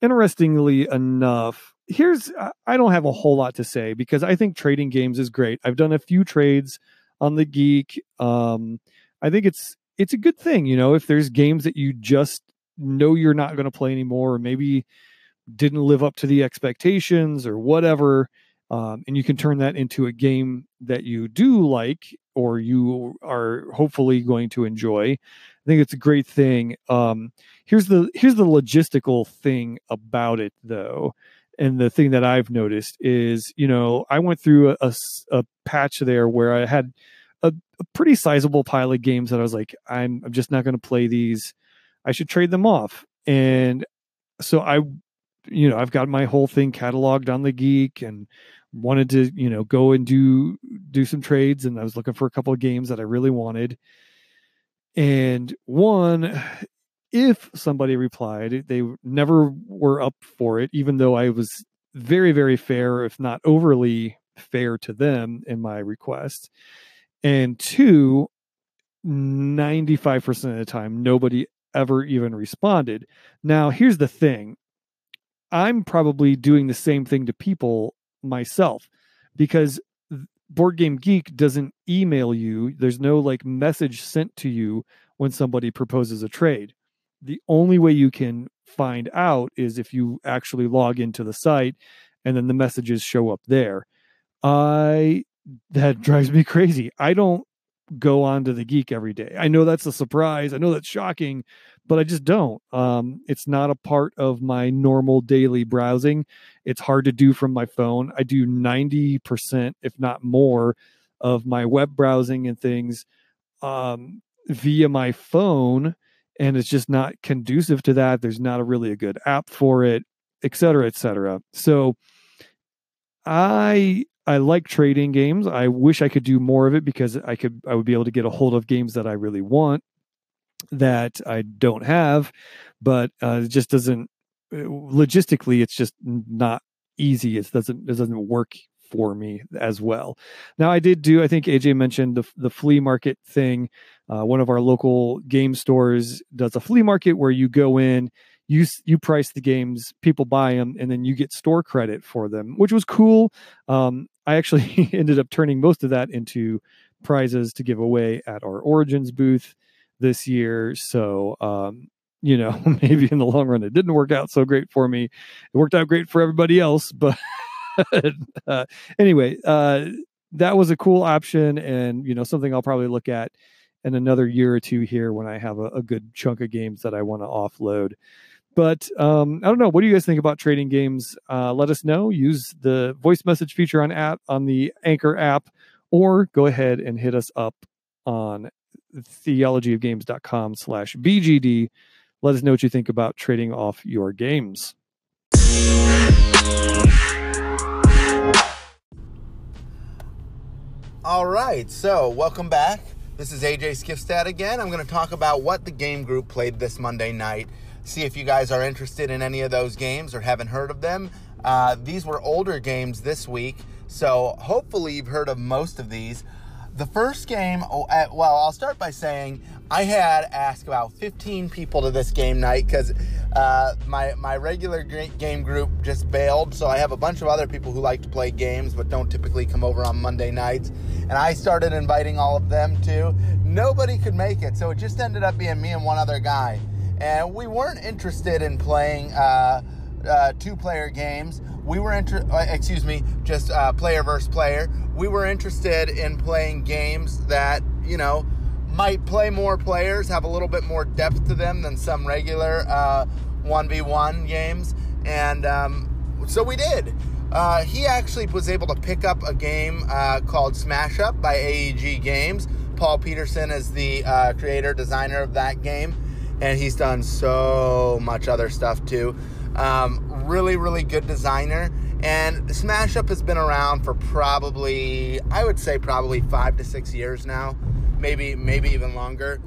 interestingly 0.02 0.88
enough, 0.90 1.76
here's 1.88 2.32
I 2.66 2.78
don't 2.78 2.92
have 2.92 3.06
a 3.06 3.12
whole 3.12 3.38
lot 3.38 3.56
to 3.56 3.64
say 3.64 3.94
because 3.94 4.24
I 4.24 4.36
think 4.36 4.56
trading 4.56 4.90
games 4.90 5.20
is 5.20 5.30
great. 5.30 5.60
I've 5.64 5.76
done 5.76 5.94
a 5.94 6.00
few 6.00 6.24
trades 6.24 6.80
on 7.22 7.36
the 7.36 7.46
Geek. 7.46 8.02
Um, 8.20 8.80
I 9.22 9.30
think 9.30 9.46
it's 9.46 9.76
it's 9.98 10.14
a 10.14 10.18
good 10.18 10.38
thing, 10.38 10.66
you 10.66 10.78
know, 10.78 10.94
if 10.94 11.08
there's 11.08 11.30
games 11.30 11.64
that 11.64 11.76
you 11.76 11.94
just 11.94 12.42
know 12.78 13.16
you're 13.16 13.34
not 13.34 13.56
going 13.56 13.66
to 13.66 13.72
play 13.72 13.92
anymore, 13.92 14.36
or 14.36 14.40
maybe 14.40 14.86
didn't 15.56 15.82
live 15.82 16.04
up 16.04 16.16
to 16.18 16.28
the 16.28 16.44
expectations 16.44 17.48
or 17.48 17.58
whatever, 17.58 18.30
um, 18.70 19.04
and 19.08 19.16
you 19.16 19.24
can 19.24 19.38
turn 19.38 19.60
that 19.60 19.76
into 19.76 20.08
a 20.08 20.12
game 20.12 20.66
that 20.82 21.04
you 21.04 21.28
do 21.28 21.68
like 21.68 22.16
or 22.36 22.60
you 22.60 23.16
are 23.22 23.72
hopefully 23.74 24.22
going 24.22 24.50
to 24.50 24.66
enjoy. 24.66 25.12
I 25.12 25.66
think 25.66 25.82
it's 25.82 25.94
a 25.94 25.98
great 25.98 26.28
thing. 26.28 26.76
Um, 26.90 27.32
here's 27.66 27.88
the 27.88 28.10
here's 28.14 28.36
the 28.36 28.46
logistical 28.46 29.28
thing 29.28 29.80
about 29.90 30.40
it 30.40 30.54
though 30.64 31.14
and 31.58 31.80
the 31.80 31.90
thing 31.90 32.12
that 32.12 32.24
I've 32.24 32.50
noticed 32.50 32.98
is, 33.00 33.52
you 33.56 33.68
know, 33.68 34.06
I 34.10 34.20
went 34.20 34.40
through 34.40 34.72
a, 34.72 34.78
a, 34.82 34.94
a 35.32 35.46
patch 35.66 36.00
there 36.00 36.28
where 36.28 36.54
I 36.54 36.66
had 36.66 36.94
a, 37.42 37.54
a, 37.80 37.84
pretty 37.94 38.16
sizable 38.16 38.64
pile 38.64 38.92
of 38.92 39.02
games 39.02 39.32
that 39.32 39.40
I 39.40 39.44
was 39.44 39.54
like, 39.54 39.76
I'm, 39.88 40.22
I'm 40.24 40.32
just 40.32 40.52
not 40.52 40.64
going 40.64 40.76
to 40.76 40.88
play 40.88 41.08
these. 41.08 41.54
I 42.06 42.12
should 42.12 42.30
trade 42.30 42.52
them 42.52 42.66
off. 42.66 43.06
And 43.26 43.86
so 44.40 44.60
I, 44.62 44.82
you 45.48 45.70
know, 45.70 45.78
I've 45.78 45.92
got 45.92 46.08
my 46.08 46.26
whole 46.26 46.48
thing 46.48 46.72
cataloged 46.72 47.34
on 47.34 47.42
the 47.42 47.52
Geek 47.52 48.02
and 48.02 48.28
wanted 48.74 49.10
to, 49.12 49.32
you 49.36 49.50
know, 49.50 49.64
go 49.64 49.92
and 49.92 50.06
do 50.06 50.58
do 50.92 51.06
some 51.06 51.22
trades. 51.22 51.66
And 51.66 51.80
I 51.80 51.84
was 51.84 51.96
looking 51.96 52.14
for 52.14 52.26
a 52.26 52.32
couple 52.32 52.54
of 52.54 52.60
games 52.60 52.90
that 52.90 53.00
I 53.00 53.04
really 53.04 53.30
wanted. 53.30 53.78
And 54.96 55.56
one, 55.66 56.42
if 57.12 57.50
somebody 57.56 57.96
replied, 57.96 58.66
they 58.68 58.84
never 59.04 59.52
were 59.68 60.02
up 60.02 60.16
for 60.22 60.60
it, 60.60 60.70
even 60.74 60.98
though 60.98 61.16
I 61.16 61.30
was 61.30 61.64
very, 61.94 62.32
very 62.32 62.58
fair, 62.58 63.06
if 63.06 63.20
not 63.20 63.42
overly 63.46 64.18
fair 64.38 64.78
to 64.80 64.94
them 64.94 65.42
in 65.48 65.62
my 65.62 65.78
request. 65.78 66.50
And 67.24 67.58
two, 67.58 68.30
95% 69.06 70.52
of 70.52 70.58
the 70.58 70.66
time, 70.66 71.02
nobody 71.04 71.48
ever 71.74 72.04
even 72.04 72.36
responded. 72.36 73.06
Now, 73.44 73.70
here's 73.70 73.98
the 73.98 74.08
thing 74.08 74.58
I'm 75.52 75.84
probably 75.84 76.36
doing 76.36 76.68
the 76.68 76.74
same 76.74 77.06
thing 77.06 77.26
to 77.28 77.34
people 77.34 77.96
myself 78.28 78.90
because 79.36 79.80
Board 80.50 80.78
Game 80.78 80.96
Geek 80.96 81.36
doesn't 81.36 81.74
email 81.90 82.34
you, 82.34 82.74
there's 82.78 83.00
no 83.00 83.20
like 83.20 83.46
message 83.46 84.02
sent 84.02 84.36
to 84.38 84.50
you 84.50 84.86
when 85.18 85.32
somebody 85.32 85.72
proposes 85.72 86.24
a 86.24 86.30
trade 86.30 86.74
the 87.22 87.42
only 87.48 87.80
way 87.80 87.92
you 87.92 88.12
can 88.12 88.48
find 88.66 89.10
out 89.14 89.52
is 89.56 89.78
if 89.78 89.94
you 89.94 90.20
actually 90.24 90.68
log 90.68 91.00
into 91.00 91.24
the 91.24 91.34
site 91.34 91.76
and 92.26 92.36
then 92.36 92.48
the 92.48 92.54
messages 92.54 93.02
show 93.02 93.30
up 93.30 93.42
there. 93.48 93.86
I 94.44 95.24
that 95.72 96.02
drives 96.02 96.32
me 96.32 96.44
crazy. 96.44 96.92
I 97.00 97.14
don't 97.14 97.47
go 98.00 98.24
on 98.24 98.44
to 98.46 98.54
the 98.54 98.66
geek 98.66 98.92
every 98.92 99.14
day. 99.14 99.36
I 99.38 99.48
know 99.48 99.66
that's 99.66 99.86
a 99.86 99.92
surprise. 99.92 100.54
I 100.54 100.58
know 100.58 100.72
that's 100.72 100.88
shocking, 100.88 101.44
but 101.86 102.00
I 102.00 102.04
just 102.04 102.24
don't. 102.24 102.62
Um, 102.72 103.22
it's 103.28 103.48
not 103.48 103.70
a 103.70 103.76
part 103.76 104.14
of 104.18 104.42
my 104.42 104.70
normal 104.70 105.22
daily 105.22 105.64
browsing. 105.64 106.26
It's 106.66 106.82
hard 106.82 107.06
to 107.06 107.12
do 107.12 107.34
from 107.34 107.54
my 107.54 107.66
phone. 107.66 108.12
I 108.18 108.24
do 108.24 108.46
90%, 108.46 109.74
if 109.82 109.98
not 110.00 110.24
more, 110.24 110.76
of 111.20 111.46
my 111.46 111.66
web 111.66 111.96
browsing 111.96 112.48
and 112.48 112.60
things 112.60 113.06
um, 113.62 114.22
via 114.48 114.88
my 114.88 115.12
phone 115.12 115.96
and 116.40 116.58
it's 116.58 116.70
just 116.70 116.90
not 116.90 117.16
conducive 117.22 117.82
to 117.84 117.94
that. 117.94 118.22
There's 118.22 118.40
not 118.40 118.60
a 118.60 118.64
really 118.64 118.92
a 118.92 118.96
good 118.96 119.18
app 119.26 119.50
for 119.50 119.84
it, 119.84 120.04
et 120.44 120.56
cetera, 120.56 120.86
et 120.88 120.96
cetera. 120.96 121.42
So 121.54 121.96
I 123.26 124.06
I 124.28 124.38
like 124.38 124.68
trading 124.68 125.14
games. 125.14 125.48
I 125.48 125.70
wish 125.70 126.02
I 126.02 126.10
could 126.10 126.24
do 126.24 126.40
more 126.40 126.68
of 126.68 126.76
it 126.76 126.84
because 126.86 127.18
I 127.18 127.36
could 127.36 127.62
I 127.66 127.74
would 127.76 127.86
be 127.86 127.94
able 127.94 128.06
to 128.06 128.12
get 128.12 128.26
a 128.26 128.30
hold 128.30 128.54
of 128.54 128.68
games 128.68 128.94
that 128.94 129.08
I 129.08 129.14
really 129.14 129.42
want 129.42 129.84
that 130.72 131.22
I 131.26 131.44
don't 131.44 131.84
have, 131.86 132.32
but 132.82 133.12
uh, 133.22 133.42
it 133.44 133.48
just 133.50 133.70
doesn't 133.70 134.10
uh, 134.52 134.58
logistically. 134.58 135.62
It's 135.62 135.76
just 135.76 135.94
not 136.04 136.62
easy. 136.98 137.38
It 137.38 137.52
doesn't 137.52 137.90
it 137.90 137.94
doesn't 137.94 138.28
work 138.28 138.56
for 138.92 139.16
me 139.16 139.44
as 139.60 139.82
well. 139.82 140.18
Now 140.58 140.72
I 140.72 140.80
did 140.80 141.02
do. 141.02 141.24
I 141.24 141.28
think 141.28 141.46
AJ 141.46 141.76
mentioned 141.76 142.16
the 142.16 142.28
the 142.36 142.50
flea 142.50 142.80
market 142.80 143.18
thing. 143.26 143.70
Uh, 144.10 144.26
one 144.26 144.40
of 144.40 144.50
our 144.50 144.62
local 144.62 145.20
game 145.20 145.56
stores 145.56 146.22
does 146.36 146.56
a 146.56 146.60
flea 146.60 146.84
market 146.84 147.14
where 147.14 147.32
you 147.32 147.50
go 147.50 147.78
in, 147.78 148.10
you 148.48 148.66
you 148.86 148.98
price 148.98 149.32
the 149.32 149.42
games, 149.42 149.94
people 150.02 150.26
buy 150.26 150.56
them, 150.56 150.76
and 150.80 150.90
then 150.90 151.06
you 151.06 151.16
get 151.16 151.34
store 151.34 151.64
credit 151.64 152.04
for 152.04 152.30
them, 152.30 152.56
which 152.58 152.72
was 152.72 152.86
cool. 152.86 153.32
Um, 153.68 154.08
I 154.28 154.36
actually 154.36 154.90
ended 154.94 155.20
up 155.20 155.32
turning 155.32 155.62
most 155.62 155.84
of 155.84 155.92
that 155.92 156.12
into 156.12 156.62
prizes 157.04 157.54
to 157.56 157.64
give 157.64 157.80
away 157.80 158.22
at 158.28 158.44
our 158.44 158.60
Origins 158.60 159.12
booth 159.12 159.56
this 160.00 160.28
year. 160.28 160.76
So 160.76 161.38
um, 161.42 161.88
you 162.22 162.38
know, 162.38 162.52
maybe 162.84 163.10
in 163.12 163.20
the 163.20 163.26
long 163.26 163.48
run 163.48 163.64
it 163.64 163.74
didn't 163.74 163.94
work 163.94 164.12
out 164.12 164.30
so 164.32 164.46
great 164.46 164.72
for 164.72 164.88
me. 164.88 165.06
It 165.06 165.12
worked 165.58 165.76
out 165.76 165.88
great 165.88 166.10
for 166.10 166.22
everybody 166.22 166.60
else, 166.60 166.92
but 166.92 167.18
uh, 168.48 168.66
anyway, 169.00 169.38
uh, 169.46 169.88
that 170.34 170.58
was 170.58 170.70
a 170.72 170.78
cool 170.78 171.04
option, 171.04 171.58
and 171.58 172.06
you 172.06 172.14
know 172.16 172.24
something 172.24 172.54
I'll 172.54 172.62
probably 172.64 172.88
look 172.88 173.08
at 173.08 173.32
in 173.84 173.96
another 173.96 174.28
year 174.28 174.54
or 174.54 174.60
two 174.60 174.82
here 174.82 175.14
when 175.14 175.28
I 175.28 175.38
have 175.38 175.60
a, 175.60 175.68
a 175.68 175.82
good 175.82 176.14
chunk 176.14 176.42
of 176.42 176.52
games 176.52 176.82
that 176.82 176.94
I 176.94 177.02
want 177.04 177.22
to 177.22 177.28
offload. 177.28 177.94
But 178.58 178.90
um, 178.98 179.40
I 179.44 179.50
don't 179.50 179.60
know. 179.60 179.70
What 179.70 179.82
do 179.82 179.88
you 179.88 179.94
guys 179.94 180.04
think 180.04 180.18
about 180.18 180.40
trading 180.40 180.68
games? 180.68 181.16
Uh, 181.30 181.54
let 181.54 181.70
us 181.70 181.84
know. 181.84 182.10
Use 182.10 182.56
the 182.60 182.98
voice 183.00 183.24
message 183.24 183.54
feature 183.54 183.84
on 183.84 183.92
app 183.92 184.20
on 184.28 184.48
the 184.48 184.74
Anchor 184.84 185.16
app, 185.16 185.52
or 185.92 186.26
go 186.34 186.48
ahead 186.48 186.80
and 186.80 187.00
hit 187.00 187.14
us 187.14 187.30
up 187.36 187.54
on 188.08 188.50
theologyofgames.com 188.96 190.56
slash 190.56 190.96
BGD. 190.96 191.70
Let 192.24 192.34
us 192.34 192.42
know 192.42 192.50
what 192.50 192.64
you 192.64 192.70
think 192.70 192.90
about 192.90 193.16
trading 193.16 193.54
off 193.54 193.86
your 193.86 194.12
games. 194.12 194.74
All 201.06 201.28
right, 201.28 201.70
so 201.70 202.10
welcome 202.10 202.50
back. 202.50 202.80
This 203.18 203.32
is 203.32 203.44
AJ 203.44 203.84
Skifstad 203.84 204.26
again. 204.26 204.60
I'm 204.60 204.72
going 204.72 204.84
to 204.84 204.92
talk 204.92 205.12
about 205.12 205.44
what 205.44 205.64
the 205.64 205.72
game 205.72 206.04
group 206.04 206.28
played 206.28 206.58
this 206.58 206.80
Monday 206.80 207.12
night. 207.12 207.48
See 207.88 208.04
if 208.04 208.18
you 208.18 208.26
guys 208.26 208.52
are 208.52 208.62
interested 208.64 209.10
in 209.10 209.22
any 209.22 209.40
of 209.40 209.50
those 209.50 209.78
games 209.78 210.14
or 210.14 210.20
haven't 210.20 210.48
heard 210.48 210.72
of 210.72 210.82
them. 210.82 211.10
Uh, 211.46 211.78
these 211.82 212.06
were 212.06 212.22
older 212.22 212.60
games 212.60 213.00
this 213.00 213.30
week, 213.30 213.56
so 213.88 214.36
hopefully 214.40 214.96
you've 214.96 215.08
heard 215.08 215.30
of 215.30 215.38
most 215.38 215.80
of 215.80 215.90
these. 215.90 216.26
The 216.76 216.86
first 216.86 217.30
game, 217.30 217.64
oh, 217.72 217.88
well, 218.12 218.36
I'll 218.36 218.52
start 218.52 218.78
by 218.78 218.92
saying 218.92 219.42
I 219.72 219.84
had 219.84 220.26
asked 220.34 220.68
about 220.68 220.92
15 220.92 221.50
people 221.50 221.82
to 221.82 221.90
this 221.90 222.12
game 222.12 222.42
night 222.42 222.68
because 222.68 222.94
uh, 223.34 223.76
my 223.86 224.14
my 224.16 224.36
regular 224.36 224.84
game 224.84 225.42
group 225.42 225.70
just 225.82 226.12
bailed. 226.12 226.54
So 226.54 226.68
I 226.68 226.78
have 226.78 226.92
a 226.92 226.98
bunch 226.98 227.22
of 227.22 227.30
other 227.30 227.48
people 227.48 227.72
who 227.72 227.80
like 227.80 228.02
to 228.02 228.10
play 228.10 228.32
games 228.32 228.74
but 228.74 228.90
don't 228.90 229.10
typically 229.10 229.46
come 229.46 229.64
over 229.64 229.86
on 229.86 229.96
Monday 229.96 230.30
nights, 230.30 230.74
and 231.04 231.14
I 231.14 231.34
started 231.34 231.72
inviting 231.72 232.20
all 232.20 232.36
of 232.36 232.50
them 232.50 232.82
too. 232.82 233.16
Nobody 233.46 233.98
could 233.98 234.14
make 234.14 234.42
it, 234.42 234.58
so 234.58 234.72
it 234.72 234.78
just 234.78 235.00
ended 235.00 235.24
up 235.24 235.38
being 235.38 235.62
me 235.62 235.70
and 235.70 235.86
one 235.86 235.98
other 235.98 236.20
guy, 236.20 236.60
and 237.00 237.34
we 237.34 237.48
weren't 237.48 237.84
interested 237.84 238.42
in 238.42 238.58
playing. 238.58 239.12
Uh, 239.14 239.62
uh, 240.08 240.34
two-player 240.40 240.90
games. 240.90 241.42
We 241.64 241.80
were 241.80 241.94
inter- 241.94 242.26
uh, 242.32 242.46
excuse 242.50 242.86
me, 242.86 243.04
just 243.24 243.52
uh, 243.52 243.74
player 243.74 244.04
versus 244.04 244.28
player. 244.28 244.70
We 244.96 245.08
were 245.08 245.26
interested 245.26 245.90
in 245.90 246.18
playing 246.18 246.64
games 246.64 247.26
that 247.28 247.62
you 247.84 247.98
know 247.98 248.26
might 248.70 249.06
play 249.06 249.30
more 249.30 249.58
players, 249.58 250.08
have 250.08 250.24
a 250.24 250.28
little 250.28 250.48
bit 250.48 250.64
more 250.64 250.86
depth 250.86 251.28
to 251.28 251.36
them 251.36 251.62
than 251.62 251.78
some 251.78 252.08
regular 252.08 252.66
uh, 252.68 253.06
one 253.44 253.68
v 253.68 253.82
one 253.82 254.26
games, 254.26 254.76
and 255.06 255.46
um, 255.46 256.24
so 256.28 256.44
we 256.44 256.56
did. 256.56 256.94
Uh, 257.32 257.64
he 257.64 257.86
actually 257.86 258.26
was 258.28 258.48
able 258.48 258.68
to 258.68 258.76
pick 258.76 259.04
up 259.04 259.22
a 259.24 259.34
game 259.34 259.84
uh, 259.90 260.22
called 260.22 260.56
Smash 260.56 261.00
Up 261.00 261.22
by 261.22 261.36
AEG 261.36 262.02
Games. 262.02 262.48
Paul 262.78 262.98
Peterson 263.00 263.52
is 263.52 263.72
the 263.72 264.04
creator 264.38 264.74
designer 264.74 265.20
of 265.20 265.34
that 265.34 265.62
game, 265.62 265.96
and 266.42 266.60
he's 266.60 266.76
done 266.76 267.04
so 267.04 268.00
much 268.02 268.28
other 268.28 268.50
stuff 268.50 268.84
too. 268.86 269.16
Um, 269.56 270.26
really, 270.26 270.58
really 270.58 270.84
good 270.84 271.08
designer. 271.08 271.72
And 272.04 272.56
Smash 272.56 272.96
Up 272.96 273.10
has 273.10 273.24
been 273.24 273.38
around 273.38 273.84
for 273.84 273.96
probably, 273.96 275.20
I 275.32 275.44
would 275.44 275.60
say, 275.60 275.80
probably 275.80 276.22
five 276.22 276.58
to 276.58 276.64
six 276.64 276.94
years 276.94 277.26
now. 277.26 277.56
maybe 277.98 278.36
maybe 278.36 278.70
even 278.70 278.94
longer. 278.96 279.42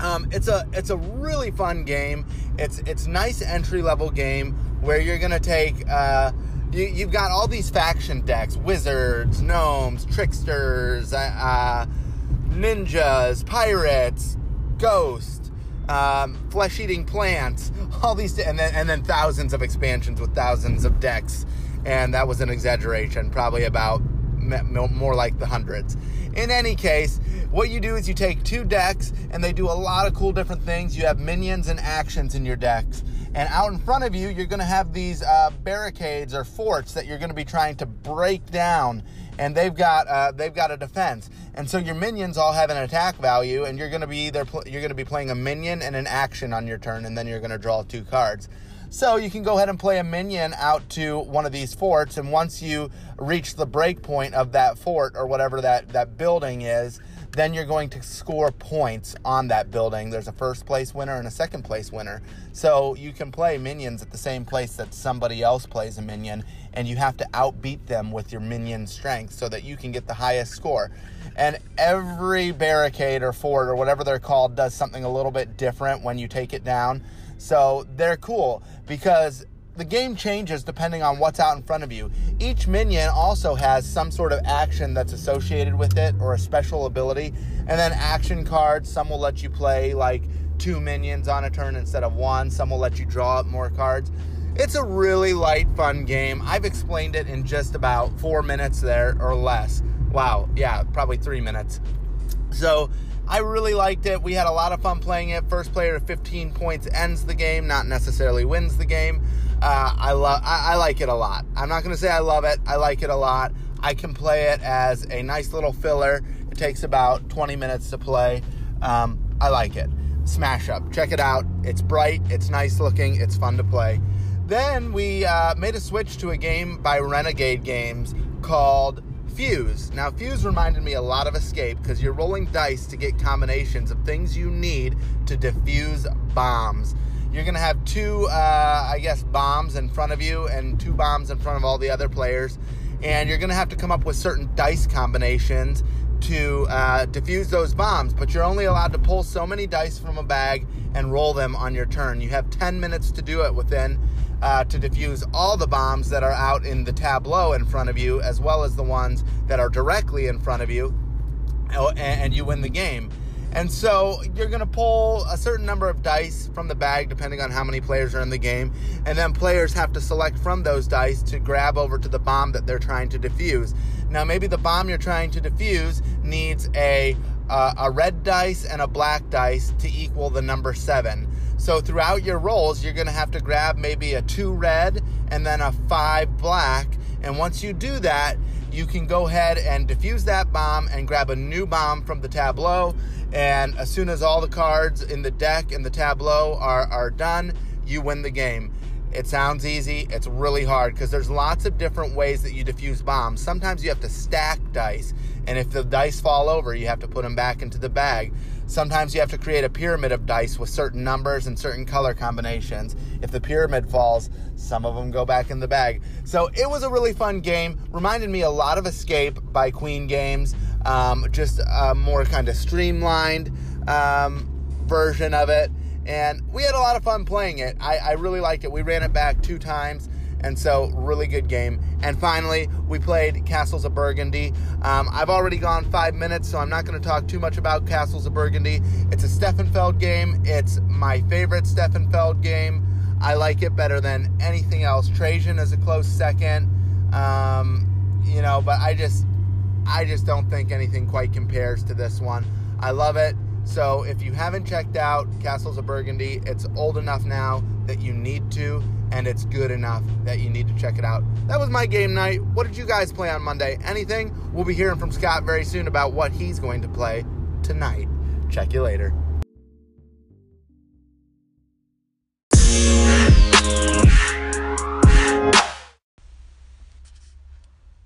Um, 0.00 0.28
it's 0.32 0.48
a 0.48 0.66
it's 0.72 0.90
a 0.90 0.96
really 0.96 1.50
fun 1.50 1.84
game. 1.84 2.26
It's 2.58 2.78
it's 2.80 3.06
nice 3.06 3.42
entry 3.42 3.82
level 3.82 4.10
game 4.10 4.52
where 4.80 5.00
you're 5.00 5.18
gonna 5.18 5.40
take 5.40 5.86
uh, 5.88 6.32
you, 6.72 6.84
you've 6.84 7.10
got 7.12 7.30
all 7.30 7.46
these 7.48 7.70
faction 7.70 8.22
decks: 8.22 8.56
wizards, 8.56 9.42
gnomes, 9.42 10.06
tricksters, 10.06 11.12
uh, 11.12 11.16
uh, 11.18 11.86
ninjas, 12.48 13.44
pirates, 13.44 14.36
ghosts, 14.78 15.35
um, 15.88 16.36
flesh-eating 16.50 17.04
plants. 17.04 17.72
All 18.02 18.14
these, 18.14 18.38
and 18.38 18.58
then 18.58 18.74
and 18.74 18.88
then 18.88 19.02
thousands 19.02 19.52
of 19.52 19.62
expansions 19.62 20.20
with 20.20 20.34
thousands 20.34 20.84
of 20.84 21.00
decks. 21.00 21.46
And 21.84 22.12
that 22.14 22.26
was 22.26 22.40
an 22.40 22.50
exaggeration, 22.50 23.30
probably 23.30 23.64
about 23.64 24.02
more 24.90 25.14
like 25.14 25.38
the 25.38 25.46
hundreds. 25.46 25.96
In 26.34 26.50
any 26.50 26.74
case, 26.74 27.20
what 27.50 27.70
you 27.70 27.80
do 27.80 27.96
is 27.96 28.08
you 28.08 28.14
take 28.14 28.42
two 28.42 28.64
decks 28.64 29.12
and 29.30 29.42
they 29.42 29.52
do 29.52 29.66
a 29.66 29.72
lot 29.72 30.06
of 30.06 30.14
cool 30.14 30.32
different 30.32 30.62
things. 30.62 30.96
You 30.96 31.06
have 31.06 31.18
minions 31.18 31.68
and 31.68 31.80
actions 31.80 32.34
in 32.34 32.44
your 32.44 32.56
decks. 32.56 33.02
And 33.34 33.48
out 33.50 33.72
in 33.72 33.78
front 33.78 34.04
of 34.04 34.14
you, 34.14 34.28
you're 34.28 34.46
going 34.46 34.60
to 34.60 34.64
have 34.64 34.92
these 34.92 35.22
uh, 35.22 35.50
barricades 35.62 36.32
or 36.34 36.44
forts 36.44 36.94
that 36.94 37.06
you're 37.06 37.18
going 37.18 37.30
to 37.30 37.34
be 37.34 37.44
trying 37.44 37.76
to 37.76 37.86
break 37.86 38.50
down. 38.50 39.02
And 39.38 39.54
they've 39.54 39.74
got 39.74 40.08
uh, 40.08 40.32
they've 40.32 40.54
got 40.54 40.70
a 40.70 40.78
defense, 40.78 41.28
and 41.54 41.68
so 41.68 41.76
your 41.76 41.94
minions 41.94 42.38
all 42.38 42.54
have 42.54 42.70
an 42.70 42.78
attack 42.78 43.16
value, 43.16 43.64
and 43.64 43.78
you're 43.78 43.90
going 43.90 44.00
to 44.00 44.06
be 44.06 44.28
either 44.28 44.46
pl- 44.46 44.62
you're 44.66 44.80
going 44.80 44.88
to 44.88 44.94
be 44.94 45.04
playing 45.04 45.30
a 45.30 45.34
minion 45.34 45.82
and 45.82 45.94
an 45.94 46.06
action 46.06 46.54
on 46.54 46.66
your 46.66 46.78
turn, 46.78 47.04
and 47.04 47.18
then 47.18 47.26
you're 47.26 47.40
going 47.40 47.50
to 47.50 47.58
draw 47.58 47.82
two 47.82 48.02
cards. 48.02 48.48
So 48.88 49.16
you 49.16 49.28
can 49.28 49.42
go 49.42 49.56
ahead 49.56 49.68
and 49.68 49.78
play 49.78 49.98
a 49.98 50.04
minion 50.04 50.54
out 50.56 50.88
to 50.90 51.18
one 51.18 51.44
of 51.44 51.52
these 51.52 51.74
forts, 51.74 52.16
and 52.16 52.32
once 52.32 52.62
you 52.62 52.90
reach 53.18 53.56
the 53.56 53.66
break 53.66 54.00
point 54.00 54.32
of 54.32 54.52
that 54.52 54.78
fort 54.78 55.14
or 55.16 55.26
whatever 55.26 55.60
that, 55.60 55.90
that 55.90 56.16
building 56.16 56.62
is, 56.62 56.98
then 57.36 57.52
you're 57.52 57.66
going 57.66 57.90
to 57.90 58.02
score 58.02 58.50
points 58.50 59.14
on 59.22 59.48
that 59.48 59.70
building. 59.70 60.08
There's 60.08 60.26
a 60.26 60.32
first 60.32 60.64
place 60.64 60.94
winner 60.94 61.16
and 61.16 61.28
a 61.28 61.30
second 61.30 61.64
place 61.64 61.92
winner. 61.92 62.22
So 62.52 62.94
you 62.94 63.12
can 63.12 63.30
play 63.30 63.58
minions 63.58 64.00
at 64.00 64.10
the 64.10 64.16
same 64.16 64.46
place 64.46 64.74
that 64.76 64.94
somebody 64.94 65.42
else 65.42 65.66
plays 65.66 65.98
a 65.98 66.02
minion, 66.02 66.44
and 66.72 66.88
you 66.88 66.96
have 66.96 67.18
to 67.18 67.28
outbeat 67.34 67.84
them 67.86 68.10
with 68.10 68.32
your 68.32 68.40
minion 68.40 68.86
strength 68.86 69.34
so 69.34 69.50
that 69.50 69.64
you 69.64 69.76
can 69.76 69.92
get 69.92 70.06
the 70.06 70.14
highest 70.14 70.52
score. 70.52 70.90
And 71.36 71.58
every 71.76 72.52
barricade 72.52 73.22
or 73.22 73.34
fort 73.34 73.68
or 73.68 73.76
whatever 73.76 74.02
they're 74.02 74.18
called 74.18 74.56
does 74.56 74.72
something 74.72 75.04
a 75.04 75.12
little 75.12 75.30
bit 75.30 75.58
different 75.58 76.02
when 76.02 76.18
you 76.18 76.28
take 76.28 76.54
it 76.54 76.64
down. 76.64 77.02
So 77.36 77.86
they're 77.96 78.16
cool 78.16 78.62
because 78.86 79.44
the 79.76 79.84
game 79.84 80.16
changes 80.16 80.62
depending 80.62 81.02
on 81.02 81.18
what's 81.18 81.38
out 81.38 81.56
in 81.56 81.62
front 81.62 81.84
of 81.84 81.92
you. 81.92 82.10
Each 82.38 82.66
minion 82.66 83.10
also 83.14 83.54
has 83.54 83.86
some 83.86 84.10
sort 84.10 84.32
of 84.32 84.40
action 84.44 84.94
that's 84.94 85.12
associated 85.12 85.78
with 85.78 85.96
it 85.98 86.14
or 86.20 86.34
a 86.34 86.38
special 86.38 86.86
ability. 86.86 87.34
And 87.60 87.78
then 87.78 87.92
action 87.92 88.44
cards, 88.44 88.90
some 88.90 89.10
will 89.10 89.20
let 89.20 89.42
you 89.42 89.50
play 89.50 89.94
like 89.94 90.22
two 90.58 90.80
minions 90.80 91.28
on 91.28 91.44
a 91.44 91.50
turn 91.50 91.76
instead 91.76 92.02
of 92.02 92.14
one, 92.14 92.50
some 92.50 92.70
will 92.70 92.78
let 92.78 92.98
you 92.98 93.04
draw 93.04 93.40
up 93.40 93.46
more 93.46 93.70
cards. 93.70 94.10
It's 94.56 94.74
a 94.74 94.82
really 94.82 95.34
light, 95.34 95.68
fun 95.76 96.06
game. 96.06 96.40
I've 96.42 96.64
explained 96.64 97.14
it 97.14 97.28
in 97.28 97.44
just 97.44 97.74
about 97.74 98.18
four 98.18 98.42
minutes 98.42 98.80
there 98.80 99.14
or 99.20 99.34
less. 99.34 99.82
Wow, 100.10 100.48
yeah, 100.56 100.82
probably 100.94 101.18
three 101.18 101.42
minutes. 101.42 101.80
So 102.50 102.88
I 103.28 103.38
really 103.38 103.74
liked 103.74 104.06
it. 104.06 104.22
We 104.22 104.32
had 104.32 104.46
a 104.46 104.52
lot 104.52 104.72
of 104.72 104.80
fun 104.80 105.00
playing 105.00 105.30
it. 105.30 105.46
First 105.50 105.74
player 105.74 105.98
to 105.98 106.04
15 106.06 106.52
points 106.52 106.86
ends 106.86 107.26
the 107.26 107.34
game, 107.34 107.66
not 107.66 107.86
necessarily 107.86 108.46
wins 108.46 108.78
the 108.78 108.86
game. 108.86 109.20
Uh, 109.62 109.94
I 109.96 110.12
love. 110.12 110.42
I, 110.44 110.72
I 110.72 110.76
like 110.76 111.00
it 111.00 111.08
a 111.08 111.14
lot. 111.14 111.46
I'm 111.56 111.68
not 111.68 111.82
to 111.94 111.96
say 111.96 112.08
I 112.08 112.18
love 112.18 112.44
it. 112.44 112.58
I 112.66 112.76
like 112.76 113.02
it 113.02 113.10
a 113.10 113.16
lot. 113.16 113.52
I 113.80 113.94
can 113.94 114.14
play 114.14 114.44
it 114.44 114.60
as 114.62 115.04
a 115.06 115.22
nice 115.22 115.52
little 115.52 115.72
filler. 115.72 116.22
It 116.50 116.58
takes 116.58 116.82
about 116.82 117.28
20 117.28 117.56
minutes 117.56 117.90
to 117.90 117.98
play. 117.98 118.42
Um, 118.82 119.18
I 119.40 119.48
like 119.48 119.76
it. 119.76 119.88
Smash 120.24 120.68
Up. 120.68 120.92
Check 120.92 121.12
it 121.12 121.20
out. 121.20 121.44
It's 121.62 121.82
bright. 121.82 122.20
It's 122.28 122.50
nice 122.50 122.80
looking. 122.80 123.20
It's 123.20 123.36
fun 123.36 123.56
to 123.56 123.64
play. 123.64 124.00
Then 124.46 124.92
we 124.92 125.24
uh, 125.24 125.54
made 125.56 125.74
a 125.74 125.80
switch 125.80 126.18
to 126.18 126.30
a 126.30 126.36
game 126.36 126.78
by 126.82 126.98
Renegade 126.98 127.64
Games 127.64 128.14
called 128.42 129.02
Fuse. 129.34 129.92
Now, 129.92 130.10
Fuse 130.10 130.44
reminded 130.44 130.82
me 130.82 130.94
a 130.94 131.02
lot 131.02 131.26
of 131.26 131.34
Escape 131.34 131.78
because 131.82 132.02
you're 132.02 132.12
rolling 132.12 132.46
dice 132.46 132.86
to 132.86 132.96
get 132.96 133.18
combinations 133.18 133.90
of 133.90 134.02
things 134.04 134.36
you 134.36 134.50
need 134.50 134.96
to 135.26 135.36
defuse 135.36 136.06
bombs. 136.34 136.94
You're 137.32 137.44
going 137.44 137.54
to 137.54 137.60
have 137.60 137.84
two, 137.84 138.26
uh, 138.30 138.90
I 138.92 138.98
guess, 138.98 139.22
bombs 139.22 139.76
in 139.76 139.88
front 139.88 140.12
of 140.12 140.22
you 140.22 140.46
and 140.48 140.80
two 140.80 140.92
bombs 140.92 141.30
in 141.30 141.38
front 141.38 141.58
of 141.58 141.64
all 141.64 141.78
the 141.78 141.90
other 141.90 142.08
players. 142.08 142.58
And 143.02 143.28
you're 143.28 143.38
going 143.38 143.50
to 143.50 143.56
have 143.56 143.68
to 143.70 143.76
come 143.76 143.92
up 143.92 144.04
with 144.04 144.16
certain 144.16 144.48
dice 144.54 144.86
combinations 144.86 145.82
to 146.22 146.66
uh, 146.70 147.06
defuse 147.06 147.50
those 147.50 147.74
bombs, 147.74 148.14
but 148.14 148.32
you're 148.32 148.42
only 148.42 148.64
allowed 148.64 148.92
to 148.92 148.98
pull 148.98 149.22
so 149.22 149.46
many 149.46 149.66
dice 149.66 149.98
from 149.98 150.18
a 150.18 150.22
bag 150.22 150.66
and 150.94 151.12
roll 151.12 151.34
them 151.34 151.54
on 151.54 151.74
your 151.74 151.86
turn. 151.86 152.20
You 152.20 152.30
have 152.30 152.48
10 152.50 152.80
minutes 152.80 153.10
to 153.12 153.22
do 153.22 153.42
it 153.44 153.54
within 153.54 153.98
uh, 154.42 154.64
to 154.64 154.78
defuse 154.78 155.28
all 155.32 155.56
the 155.56 155.66
bombs 155.66 156.10
that 156.10 156.22
are 156.22 156.32
out 156.32 156.64
in 156.64 156.84
the 156.84 156.92
tableau 156.92 157.52
in 157.52 157.64
front 157.64 157.88
of 157.88 157.98
you, 157.98 158.20
as 158.22 158.40
well 158.40 158.64
as 158.64 158.76
the 158.76 158.82
ones 158.82 159.24
that 159.46 159.60
are 159.60 159.68
directly 159.68 160.26
in 160.26 160.38
front 160.38 160.62
of 160.62 160.70
you, 160.70 160.94
oh, 161.74 161.90
and 161.96 162.34
you 162.34 162.44
win 162.44 162.60
the 162.60 162.68
game. 162.68 163.10
And 163.56 163.72
so 163.72 164.20
you're 164.34 164.48
going 164.48 164.60
to 164.60 164.66
pull 164.66 165.24
a 165.24 165.36
certain 165.38 165.64
number 165.64 165.88
of 165.88 166.02
dice 166.02 166.50
from 166.52 166.68
the 166.68 166.74
bag, 166.74 167.08
depending 167.08 167.40
on 167.40 167.50
how 167.50 167.64
many 167.64 167.80
players 167.80 168.14
are 168.14 168.20
in 168.20 168.28
the 168.28 168.36
game. 168.36 168.70
And 169.06 169.16
then 169.16 169.32
players 169.32 169.72
have 169.72 169.94
to 169.94 170.00
select 170.00 170.38
from 170.38 170.62
those 170.62 170.86
dice 170.86 171.22
to 171.22 171.38
grab 171.38 171.78
over 171.78 171.98
to 171.98 172.06
the 172.06 172.18
bomb 172.18 172.52
that 172.52 172.66
they're 172.66 172.78
trying 172.78 173.08
to 173.08 173.18
defuse. 173.18 173.74
Now, 174.10 174.24
maybe 174.24 174.46
the 174.46 174.58
bomb 174.58 174.90
you're 174.90 174.98
trying 174.98 175.30
to 175.30 175.40
defuse 175.40 176.04
needs 176.22 176.68
a, 176.74 177.16
uh, 177.48 177.72
a 177.78 177.90
red 177.90 178.22
dice 178.22 178.66
and 178.66 178.82
a 178.82 178.86
black 178.86 179.30
dice 179.30 179.72
to 179.78 179.88
equal 179.88 180.28
the 180.28 180.42
number 180.42 180.74
seven. 180.74 181.26
So 181.56 181.80
throughout 181.80 182.22
your 182.22 182.38
rolls, 182.38 182.84
you're 182.84 182.92
going 182.92 183.06
to 183.06 183.12
have 183.12 183.30
to 183.30 183.40
grab 183.40 183.78
maybe 183.78 184.12
a 184.12 184.22
two 184.22 184.52
red 184.52 185.02
and 185.28 185.46
then 185.46 185.62
a 185.62 185.72
five 185.88 186.36
black. 186.36 186.88
And 187.22 187.38
once 187.38 187.62
you 187.62 187.72
do 187.72 188.00
that, 188.00 188.36
you 188.70 188.84
can 188.84 189.06
go 189.06 189.26
ahead 189.26 189.56
and 189.56 189.88
defuse 189.88 190.26
that 190.26 190.52
bomb 190.52 190.88
and 190.88 191.08
grab 191.08 191.30
a 191.30 191.36
new 191.36 191.66
bomb 191.66 192.04
from 192.04 192.20
the 192.20 192.28
tableau. 192.28 192.94
And 193.32 193.76
as 193.76 193.90
soon 193.90 194.08
as 194.08 194.22
all 194.22 194.40
the 194.40 194.48
cards 194.48 195.02
in 195.02 195.22
the 195.22 195.30
deck 195.30 195.72
and 195.72 195.84
the 195.84 195.90
tableau 195.90 196.56
are, 196.60 196.86
are 196.86 197.10
done, 197.10 197.52
you 197.86 198.00
win 198.00 198.22
the 198.22 198.30
game. 198.30 198.72
It 199.12 199.26
sounds 199.26 199.64
easy. 199.64 200.06
It's 200.10 200.26
really 200.26 200.64
hard 200.64 200.94
because 200.94 201.10
there's 201.10 201.30
lots 201.30 201.64
of 201.64 201.78
different 201.78 202.14
ways 202.14 202.42
that 202.42 202.52
you 202.52 202.64
defuse 202.64 203.04
bombs. 203.04 203.40
Sometimes 203.40 203.82
you 203.82 203.88
have 203.88 204.00
to 204.00 204.08
stack 204.08 204.60
dice, 204.72 205.14
and 205.46 205.58
if 205.58 205.70
the 205.70 205.84
dice 205.84 206.20
fall 206.20 206.48
over, 206.48 206.74
you 206.74 206.86
have 206.86 206.98
to 207.00 207.08
put 207.08 207.22
them 207.22 207.34
back 207.34 207.62
into 207.62 207.78
the 207.78 207.88
bag. 207.88 208.32
Sometimes 208.66 209.14
you 209.14 209.20
have 209.20 209.30
to 209.30 209.38
create 209.38 209.62
a 209.62 209.70
pyramid 209.70 210.10
of 210.10 210.26
dice 210.26 210.58
with 210.58 210.68
certain 210.68 211.04
numbers 211.04 211.46
and 211.46 211.56
certain 211.56 211.86
color 211.86 212.14
combinations. 212.14 212.96
If 213.22 213.30
the 213.30 213.40
pyramid 213.40 213.88
falls, 213.88 214.28
some 214.56 214.84
of 214.84 214.96
them 214.96 215.12
go 215.12 215.24
back 215.24 215.50
in 215.50 215.60
the 215.60 215.68
bag. 215.68 216.02
So 216.24 216.50
it 216.52 216.68
was 216.68 216.82
a 216.82 216.90
really 216.90 217.12
fun 217.12 217.40
game. 217.40 217.78
Reminded 217.92 218.28
me 218.28 218.42
a 218.42 218.50
lot 218.50 218.76
of 218.76 218.86
Escape 218.86 219.38
by 219.52 219.70
Queen 219.70 220.08
Games. 220.08 220.56
Um, 220.86 221.26
just 221.32 221.58
a 221.58 221.94
more 221.94 222.24
kind 222.24 222.48
of 222.48 222.56
streamlined 222.56 223.50
um, 223.88 224.48
version 224.86 225.34
of 225.34 225.48
it. 225.48 225.70
And 226.06 226.42
we 226.52 226.62
had 226.62 226.74
a 226.74 226.78
lot 226.78 226.94
of 226.94 227.02
fun 227.02 227.24
playing 227.24 227.58
it. 227.58 227.76
I, 227.80 227.98
I 227.98 228.12
really 228.12 228.38
liked 228.40 228.62
it. 228.62 228.70
We 228.70 228.82
ran 228.82 229.02
it 229.02 229.12
back 229.12 229.42
two 229.42 229.58
times. 229.58 230.08
And 230.40 230.56
so, 230.56 230.90
really 230.94 231.26
good 231.26 231.48
game. 231.48 231.80
And 232.02 232.20
finally, 232.20 232.68
we 232.86 232.98
played 232.98 233.44
Castles 233.46 233.84
of 233.84 233.94
Burgundy. 233.94 234.52
Um, 234.82 235.08
I've 235.10 235.30
already 235.30 235.56
gone 235.56 235.90
five 235.90 236.14
minutes, 236.14 236.48
so 236.48 236.58
I'm 236.58 236.68
not 236.68 236.84
going 236.84 237.00
to 237.00 237.04
talk 237.08 237.26
too 237.26 237.40
much 237.40 237.56
about 237.56 237.86
Castles 237.86 238.26
of 238.26 238.34
Burgundy. 238.34 238.80
It's 239.10 239.24
a 239.24 239.28
Stefan 239.28 239.72
Feld 239.72 239.98
game. 239.98 240.42
It's 240.44 240.78
my 240.82 241.22
favorite 241.22 241.66
Stefan 241.66 242.10
Feld 242.10 242.42
game. 242.42 242.86
I 243.20 243.34
like 243.34 243.62
it 243.62 243.74
better 243.74 244.00
than 244.00 244.36
anything 244.40 244.84
else. 244.84 245.08
Trajan 245.08 245.58
is 245.58 245.72
a 245.72 245.78
close 245.78 246.06
second. 246.06 246.70
Um, 247.14 248.22
you 248.24 248.42
know, 248.42 248.60
but 248.60 248.78
I 248.78 248.94
just, 248.94 249.24
I 249.86 250.04
just 250.04 250.26
don't 250.26 250.48
think 250.50 250.72
anything 250.72 251.08
quite 251.08 251.32
compares 251.32 251.82
to 251.84 251.94
this 251.94 252.20
one. 252.20 252.44
I 252.80 252.90
love 252.90 253.16
it. 253.16 253.36
So 253.64 254.04
if 254.04 254.22
you 254.22 254.32
haven't 254.32 254.66
checked 254.66 254.96
out 254.96 255.26
Castles 255.40 255.78
of 255.78 255.86
Burgundy, 255.86 256.40
it's 256.46 256.66
old 256.76 256.98
enough 256.98 257.24
now 257.24 257.62
that 257.86 258.00
you 258.00 258.12
need 258.12 258.50
to 258.52 258.82
and 259.12 259.26
it's 259.26 259.44
good 259.46 259.70
enough 259.70 260.02
that 260.24 260.40
you 260.40 260.50
need 260.50 260.68
to 260.68 260.74
check 260.74 260.98
it 260.98 261.04
out. 261.04 261.22
That 261.46 261.58
was 261.58 261.70
my 261.70 261.86
game 261.86 262.14
night. 262.14 262.42
What 262.42 262.66
did 262.66 262.76
you 262.76 262.86
guys 262.86 263.12
play 263.12 263.30
on 263.30 263.42
Monday? 263.42 263.78
Anything? 263.84 264.34
We'll 264.52 264.64
be 264.64 264.74
hearing 264.74 264.98
from 264.98 265.12
Scott 265.12 265.44
very 265.44 265.64
soon 265.64 265.86
about 265.88 266.12
what 266.12 266.32
he's 266.32 266.58
going 266.58 266.82
to 266.82 266.88
play 266.88 267.24
tonight. 267.62 268.08
Check 268.50 268.72
you 268.72 268.82
later. 268.82 269.14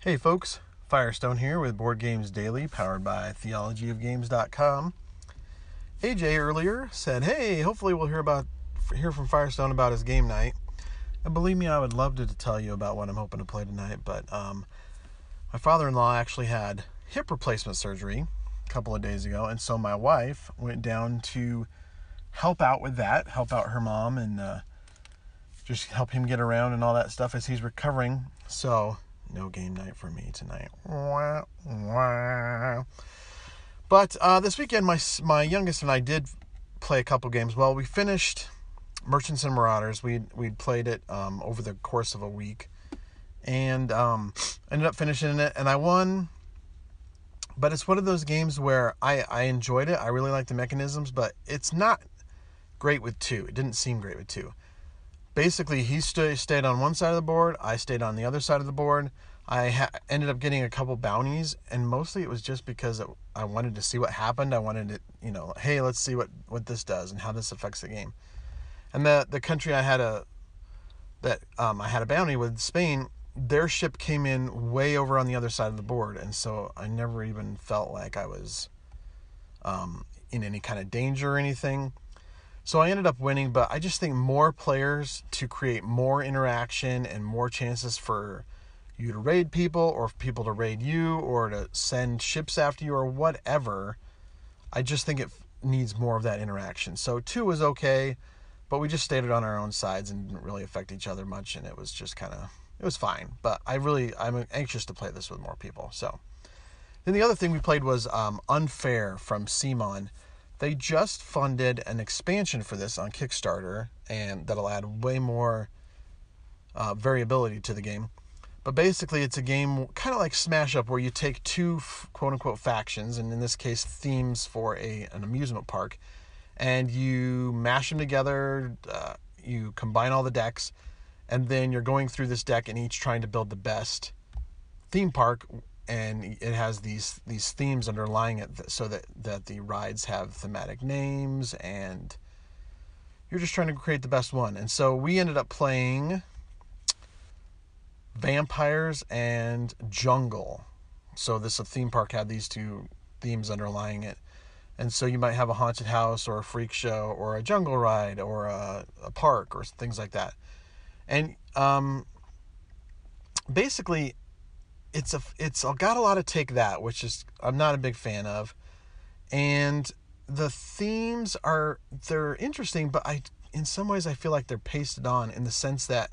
Hey 0.02 0.16
folks, 0.16 0.60
Firestone 0.90 1.36
here 1.36 1.60
with 1.60 1.76
Board 1.76 2.00
Games 2.00 2.32
Daily, 2.32 2.66
powered 2.66 3.04
by 3.04 3.32
theologyofgames.com. 3.40 4.92
AJ 6.02 6.36
earlier 6.36 6.88
said, 6.90 7.22
"Hey, 7.22 7.60
hopefully 7.60 7.94
we'll 7.94 8.08
hear 8.08 8.18
about 8.18 8.46
hear 8.96 9.12
from 9.12 9.28
Firestone 9.28 9.70
about 9.70 9.92
his 9.92 10.02
game 10.02 10.26
night." 10.26 10.54
And 11.24 11.32
believe 11.32 11.56
me, 11.56 11.68
I 11.68 11.78
would 11.78 11.92
love 11.92 12.16
to, 12.16 12.26
to 12.26 12.34
tell 12.34 12.58
you 12.58 12.72
about 12.72 12.96
what 12.96 13.08
I'm 13.08 13.14
hoping 13.14 13.38
to 13.38 13.44
play 13.44 13.64
tonight, 13.64 14.00
but 14.04 14.30
um, 14.32 14.66
my 15.52 15.60
father 15.60 15.86
in 15.86 15.94
law 15.94 16.16
actually 16.16 16.46
had 16.46 16.82
hip 17.06 17.30
replacement 17.30 17.76
surgery 17.76 18.26
a 18.66 18.68
couple 18.68 18.92
of 18.92 19.00
days 19.00 19.24
ago, 19.24 19.44
and 19.44 19.60
so 19.60 19.78
my 19.78 19.94
wife 19.94 20.50
went 20.58 20.82
down 20.82 21.20
to 21.20 21.68
help 22.32 22.60
out 22.60 22.80
with 22.80 22.96
that, 22.96 23.28
help 23.28 23.52
out 23.52 23.68
her 23.68 23.80
mom, 23.80 24.18
and 24.18 24.40
uh, 24.40 24.58
just 25.64 25.92
help 25.92 26.10
him 26.10 26.26
get 26.26 26.40
around 26.40 26.72
and 26.72 26.82
all 26.82 26.94
that 26.94 27.12
stuff 27.12 27.32
as 27.32 27.46
he's 27.46 27.62
recovering. 27.62 28.24
So 28.48 28.96
no 29.32 29.48
game 29.48 29.74
night 29.74 29.96
for 29.96 30.10
me 30.10 30.30
tonight. 30.32 30.68
But 33.88 34.16
uh, 34.20 34.40
this 34.40 34.58
weekend, 34.58 34.86
my 34.86 34.98
my 35.22 35.42
youngest 35.42 35.82
and 35.82 35.90
I 35.90 36.00
did 36.00 36.28
play 36.80 37.00
a 37.00 37.04
couple 37.04 37.30
games. 37.30 37.56
Well, 37.56 37.74
we 37.74 37.84
finished 37.84 38.48
Merchants 39.06 39.44
and 39.44 39.54
Marauders. 39.54 40.02
We 40.02 40.20
we 40.34 40.50
played 40.50 40.86
it 40.88 41.02
um, 41.08 41.42
over 41.44 41.62
the 41.62 41.74
course 41.74 42.14
of 42.14 42.22
a 42.22 42.28
week, 42.28 42.68
and 43.44 43.90
um, 43.92 44.32
ended 44.70 44.86
up 44.86 44.94
finishing 44.94 45.38
it. 45.40 45.52
And 45.56 45.68
I 45.68 45.76
won. 45.76 46.28
But 47.56 47.72
it's 47.72 47.86
one 47.86 47.98
of 47.98 48.04
those 48.04 48.24
games 48.24 48.58
where 48.58 48.94
I 49.02 49.22
I 49.22 49.42
enjoyed 49.42 49.88
it. 49.88 49.94
I 49.94 50.08
really 50.08 50.30
like 50.30 50.46
the 50.46 50.54
mechanisms, 50.54 51.10
but 51.10 51.32
it's 51.46 51.72
not 51.72 52.00
great 52.78 53.02
with 53.02 53.18
two. 53.18 53.46
It 53.46 53.54
didn't 53.54 53.74
seem 53.74 54.00
great 54.00 54.16
with 54.16 54.28
two. 54.28 54.54
Basically, 55.34 55.82
he 55.82 56.00
st- 56.00 56.38
stayed 56.38 56.64
on 56.64 56.80
one 56.80 56.94
side 56.94 57.10
of 57.10 57.16
the 57.16 57.22
board. 57.22 57.56
I 57.60 57.76
stayed 57.76 58.02
on 58.02 58.16
the 58.16 58.24
other 58.24 58.40
side 58.40 58.60
of 58.60 58.66
the 58.66 58.72
board. 58.72 59.10
I 59.48 59.70
ha- 59.70 59.90
ended 60.08 60.28
up 60.28 60.38
getting 60.38 60.62
a 60.62 60.70
couple 60.70 60.96
bounties, 60.96 61.56
and 61.70 61.88
mostly 61.88 62.22
it 62.22 62.28
was 62.28 62.42
just 62.42 62.64
because 62.64 63.00
it, 63.00 63.06
I 63.34 63.44
wanted 63.44 63.74
to 63.76 63.82
see 63.82 63.98
what 63.98 64.10
happened. 64.10 64.54
I 64.54 64.58
wanted 64.58 64.88
to, 64.88 65.00
you 65.22 65.30
know, 65.30 65.52
hey, 65.58 65.80
let's 65.80 65.98
see 65.98 66.14
what 66.14 66.28
what 66.48 66.66
this 66.66 66.84
does 66.84 67.10
and 67.10 67.20
how 67.20 67.32
this 67.32 67.52
affects 67.52 67.80
the 67.80 67.88
game. 67.88 68.12
And 68.92 69.04
the 69.04 69.26
the 69.28 69.40
country 69.40 69.74
I 69.74 69.82
had 69.82 70.00
a 70.00 70.24
that 71.22 71.40
um, 71.58 71.80
I 71.80 71.88
had 71.88 72.02
a 72.02 72.06
bounty 72.06 72.36
with 72.36 72.58
Spain, 72.58 73.08
their 73.36 73.68
ship 73.68 73.98
came 73.98 74.26
in 74.26 74.70
way 74.70 74.96
over 74.96 75.18
on 75.18 75.26
the 75.26 75.34
other 75.34 75.48
side 75.48 75.68
of 75.68 75.76
the 75.76 75.82
board, 75.82 76.16
and 76.16 76.34
so 76.34 76.72
I 76.76 76.88
never 76.88 77.22
even 77.24 77.56
felt 77.56 77.92
like 77.92 78.16
I 78.16 78.26
was 78.26 78.68
um, 79.62 80.04
in 80.30 80.42
any 80.42 80.60
kind 80.60 80.78
of 80.78 80.90
danger 80.90 81.34
or 81.34 81.38
anything. 81.38 81.92
So 82.64 82.80
I 82.80 82.90
ended 82.90 83.06
up 83.06 83.18
winning, 83.18 83.50
but 83.50 83.68
I 83.70 83.78
just 83.78 84.00
think 84.00 84.14
more 84.14 84.52
players 84.52 85.22
to 85.32 85.48
create 85.48 85.82
more 85.82 86.22
interaction 86.22 87.06
and 87.06 87.24
more 87.24 87.48
chances 87.48 87.98
for 87.98 88.44
you 88.96 89.12
to 89.12 89.18
raid 89.18 89.50
people 89.50 89.80
or 89.80 90.10
people 90.18 90.44
to 90.44 90.52
raid 90.52 90.82
you 90.82 91.16
or 91.18 91.48
to 91.48 91.68
send 91.72 92.22
ships 92.22 92.58
after 92.58 92.84
you 92.84 92.94
or 92.94 93.06
whatever. 93.06 93.96
I 94.72 94.82
just 94.82 95.06
think 95.06 95.20
it 95.20 95.30
needs 95.62 95.98
more 95.98 96.16
of 96.16 96.22
that 96.22 96.40
interaction. 96.40 96.96
So 96.96 97.18
two 97.18 97.44
was 97.44 97.62
okay, 97.62 98.16
but 98.68 98.78
we 98.78 98.88
just 98.88 99.04
stayed 99.04 99.24
it 99.24 99.30
on 99.30 99.42
our 99.42 99.58
own 99.58 99.72
sides 99.72 100.10
and 100.10 100.28
didn't 100.28 100.42
really 100.42 100.62
affect 100.62 100.92
each 100.92 101.08
other 101.08 101.24
much, 101.24 101.56
and 101.56 101.66
it 101.66 101.76
was 101.76 101.90
just 101.90 102.14
kind 102.14 102.32
of 102.32 102.50
it 102.78 102.84
was 102.84 102.96
fine. 102.96 103.32
But 103.42 103.60
I 103.66 103.74
really 103.74 104.14
I'm 104.16 104.46
anxious 104.52 104.84
to 104.86 104.94
play 104.94 105.10
this 105.10 105.30
with 105.30 105.40
more 105.40 105.56
people. 105.58 105.90
So 105.92 106.20
then 107.04 107.14
the 107.14 107.22
other 107.22 107.34
thing 107.34 107.50
we 107.50 107.58
played 107.58 107.84
was 107.84 108.06
um, 108.08 108.40
Unfair 108.48 109.16
from 109.16 109.46
CMON 109.46 110.10
they 110.60 110.74
just 110.74 111.22
funded 111.22 111.82
an 111.86 112.00
expansion 112.00 112.62
for 112.62 112.76
this 112.76 112.98
on 112.98 113.10
Kickstarter, 113.10 113.88
and 114.08 114.46
that'll 114.46 114.68
add 114.68 115.02
way 115.02 115.18
more 115.18 115.70
uh, 116.74 116.94
variability 116.94 117.60
to 117.60 117.74
the 117.74 117.80
game. 117.80 118.10
But 118.62 118.74
basically, 118.74 119.22
it's 119.22 119.38
a 119.38 119.42
game 119.42 119.86
kind 119.94 120.14
of 120.14 120.20
like 120.20 120.34
Smash 120.34 120.76
Up, 120.76 120.88
where 120.88 120.98
you 120.98 121.10
take 121.10 121.42
two 121.44 121.80
quote 122.12 122.34
unquote 122.34 122.58
factions, 122.58 123.16
and 123.16 123.32
in 123.32 123.40
this 123.40 123.56
case, 123.56 123.84
themes 123.84 124.46
for 124.46 124.76
a 124.76 125.08
an 125.12 125.24
amusement 125.24 125.66
park, 125.66 125.98
and 126.58 126.90
you 126.90 127.52
mash 127.52 127.88
them 127.88 127.98
together. 127.98 128.76
Uh, 128.88 129.14
you 129.42 129.72
combine 129.76 130.12
all 130.12 130.22
the 130.22 130.30
decks, 130.30 130.72
and 131.26 131.48
then 131.48 131.72
you're 131.72 131.80
going 131.80 132.06
through 132.06 132.26
this 132.26 132.44
deck 132.44 132.68
and 132.68 132.78
each 132.78 133.00
trying 133.00 133.22
to 133.22 133.26
build 133.26 133.48
the 133.48 133.56
best 133.56 134.12
theme 134.90 135.10
park 135.10 135.46
and 135.90 136.36
it 136.40 136.54
has 136.54 136.80
these 136.80 137.20
these 137.26 137.50
themes 137.50 137.88
underlying 137.88 138.38
it 138.38 138.70
so 138.70 138.86
that 138.86 139.04
that 139.20 139.46
the 139.46 139.58
rides 139.58 140.04
have 140.04 140.32
thematic 140.32 140.82
names 140.82 141.54
and 141.54 142.16
you're 143.28 143.40
just 143.40 143.52
trying 143.52 143.66
to 143.66 143.74
create 143.74 144.02
the 144.02 144.08
best 144.08 144.32
one. 144.32 144.56
And 144.56 144.70
so 144.70 144.94
we 144.94 145.18
ended 145.18 145.36
up 145.36 145.48
playing 145.48 146.22
vampires 148.16 149.04
and 149.10 149.74
jungle. 149.88 150.64
So 151.16 151.38
this 151.38 151.58
theme 151.58 151.90
park 151.90 152.12
had 152.12 152.28
these 152.28 152.48
two 152.48 152.88
themes 153.20 153.50
underlying 153.50 154.04
it. 154.04 154.18
And 154.78 154.92
so 154.92 155.06
you 155.06 155.18
might 155.18 155.32
have 155.32 155.48
a 155.48 155.54
haunted 155.54 155.88
house 155.88 156.26
or 156.26 156.38
a 156.38 156.44
freak 156.44 156.72
show 156.72 157.14
or 157.18 157.36
a 157.36 157.42
jungle 157.42 157.76
ride 157.76 158.18
or 158.18 158.46
a, 158.46 158.84
a 159.04 159.10
park 159.10 159.54
or 159.54 159.64
things 159.64 159.98
like 159.98 160.12
that. 160.12 160.34
And 161.06 161.36
um, 161.54 162.06
basically 163.52 164.14
it's 164.92 165.14
a 165.14 165.20
it's 165.38 165.64
got 165.78 165.96
a 165.96 166.00
lot 166.00 166.18
of 166.18 166.26
take 166.26 166.54
that, 166.54 166.82
which 166.82 167.04
is 167.04 167.24
I'm 167.40 167.56
not 167.56 167.74
a 167.74 167.78
big 167.78 167.96
fan 167.96 168.26
of, 168.26 168.54
and 169.30 169.90
the 170.28 170.50
themes 170.50 171.36
are 171.42 171.78
they're 172.08 172.36
interesting, 172.36 172.88
but 172.88 173.06
I 173.06 173.22
in 173.52 173.64
some 173.64 173.88
ways 173.88 174.06
I 174.06 174.14
feel 174.14 174.30
like 174.30 174.46
they're 174.46 174.58
pasted 174.58 175.06
on 175.06 175.30
in 175.30 175.44
the 175.44 175.50
sense 175.50 175.86
that 175.86 176.12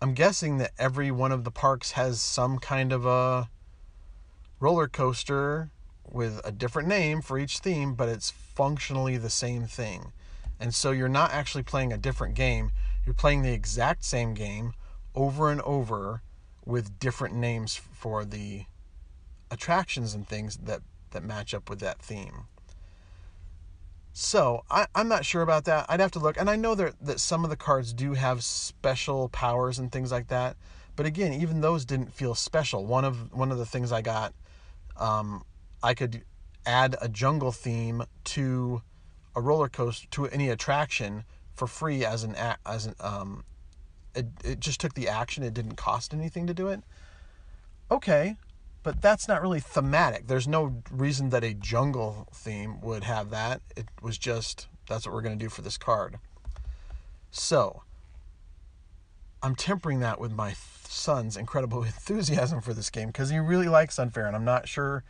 I'm 0.00 0.14
guessing 0.14 0.58
that 0.58 0.72
every 0.78 1.10
one 1.10 1.30
of 1.30 1.44
the 1.44 1.50
parks 1.50 1.92
has 1.92 2.20
some 2.20 2.58
kind 2.58 2.92
of 2.92 3.06
a 3.06 3.48
roller 4.58 4.88
coaster 4.88 5.70
with 6.10 6.40
a 6.44 6.52
different 6.52 6.88
name 6.88 7.22
for 7.22 7.38
each 7.38 7.58
theme, 7.58 7.94
but 7.94 8.08
it's 8.08 8.30
functionally 8.30 9.16
the 9.16 9.30
same 9.30 9.66
thing. 9.66 10.12
And 10.58 10.74
so 10.74 10.90
you're 10.90 11.08
not 11.08 11.32
actually 11.32 11.62
playing 11.62 11.92
a 11.92 11.98
different 11.98 12.34
game, 12.34 12.70
you're 13.06 13.14
playing 13.14 13.42
the 13.42 13.52
exact 13.52 14.04
same 14.04 14.34
game 14.34 14.74
over 15.14 15.50
and 15.50 15.60
over 15.62 16.22
with 16.64 16.98
different 16.98 17.34
names 17.34 17.74
for 17.76 18.24
the 18.24 18.64
attractions 19.50 20.14
and 20.14 20.26
things 20.26 20.56
that 20.58 20.80
that 21.10 21.22
match 21.22 21.52
up 21.52 21.68
with 21.68 21.80
that 21.80 21.98
theme. 21.98 22.46
So 24.14 24.64
I, 24.70 24.86
I'm 24.94 25.08
not 25.08 25.24
sure 25.24 25.42
about 25.42 25.64
that. 25.64 25.86
I'd 25.88 26.00
have 26.00 26.10
to 26.12 26.18
look, 26.18 26.38
and 26.38 26.50
I 26.50 26.56
know 26.56 26.74
that 26.74 26.94
that 27.00 27.20
some 27.20 27.44
of 27.44 27.50
the 27.50 27.56
cards 27.56 27.92
do 27.92 28.14
have 28.14 28.44
special 28.44 29.28
powers 29.28 29.78
and 29.78 29.90
things 29.90 30.12
like 30.12 30.28
that. 30.28 30.56
But 30.94 31.06
again, 31.06 31.32
even 31.32 31.62
those 31.62 31.84
didn't 31.84 32.12
feel 32.12 32.34
special. 32.34 32.84
One 32.84 33.04
of 33.04 33.32
one 33.32 33.50
of 33.50 33.58
the 33.58 33.66
things 33.66 33.92
I 33.92 34.02
got, 34.02 34.34
um, 34.96 35.44
I 35.82 35.94
could 35.94 36.24
add 36.66 36.96
a 37.00 37.08
jungle 37.08 37.52
theme 37.52 38.04
to 38.24 38.82
a 39.34 39.40
roller 39.40 39.68
coaster 39.68 40.06
to 40.10 40.26
any 40.28 40.50
attraction 40.50 41.24
for 41.54 41.66
free 41.66 42.04
as 42.04 42.22
an 42.24 42.36
as 42.66 42.86
an 42.86 42.94
um, 43.00 43.44
it, 44.14 44.26
it 44.44 44.60
just 44.60 44.80
took 44.80 44.94
the 44.94 45.08
action. 45.08 45.42
It 45.42 45.54
didn't 45.54 45.76
cost 45.76 46.12
anything 46.12 46.46
to 46.46 46.54
do 46.54 46.68
it. 46.68 46.82
Okay, 47.90 48.36
but 48.82 49.00
that's 49.00 49.28
not 49.28 49.42
really 49.42 49.60
thematic. 49.60 50.26
There's 50.26 50.48
no 50.48 50.82
reason 50.90 51.30
that 51.30 51.44
a 51.44 51.54
jungle 51.54 52.28
theme 52.32 52.80
would 52.80 53.04
have 53.04 53.30
that. 53.30 53.60
It 53.76 53.86
was 54.00 54.18
just 54.18 54.68
that's 54.88 55.06
what 55.06 55.14
we're 55.14 55.22
going 55.22 55.38
to 55.38 55.44
do 55.44 55.48
for 55.48 55.62
this 55.62 55.78
card. 55.78 56.18
So, 57.30 57.82
I'm 59.42 59.54
tempering 59.54 60.00
that 60.00 60.20
with 60.20 60.32
my 60.32 60.54
son's 60.84 61.36
incredible 61.36 61.82
enthusiasm 61.84 62.60
for 62.60 62.74
this 62.74 62.90
game 62.90 63.08
because 63.08 63.30
he 63.30 63.38
really 63.38 63.68
likes 63.68 63.98
Unfair, 63.98 64.26
and 64.26 64.36
I'm 64.36 64.44
not 64.44 64.68
sure 64.68 65.04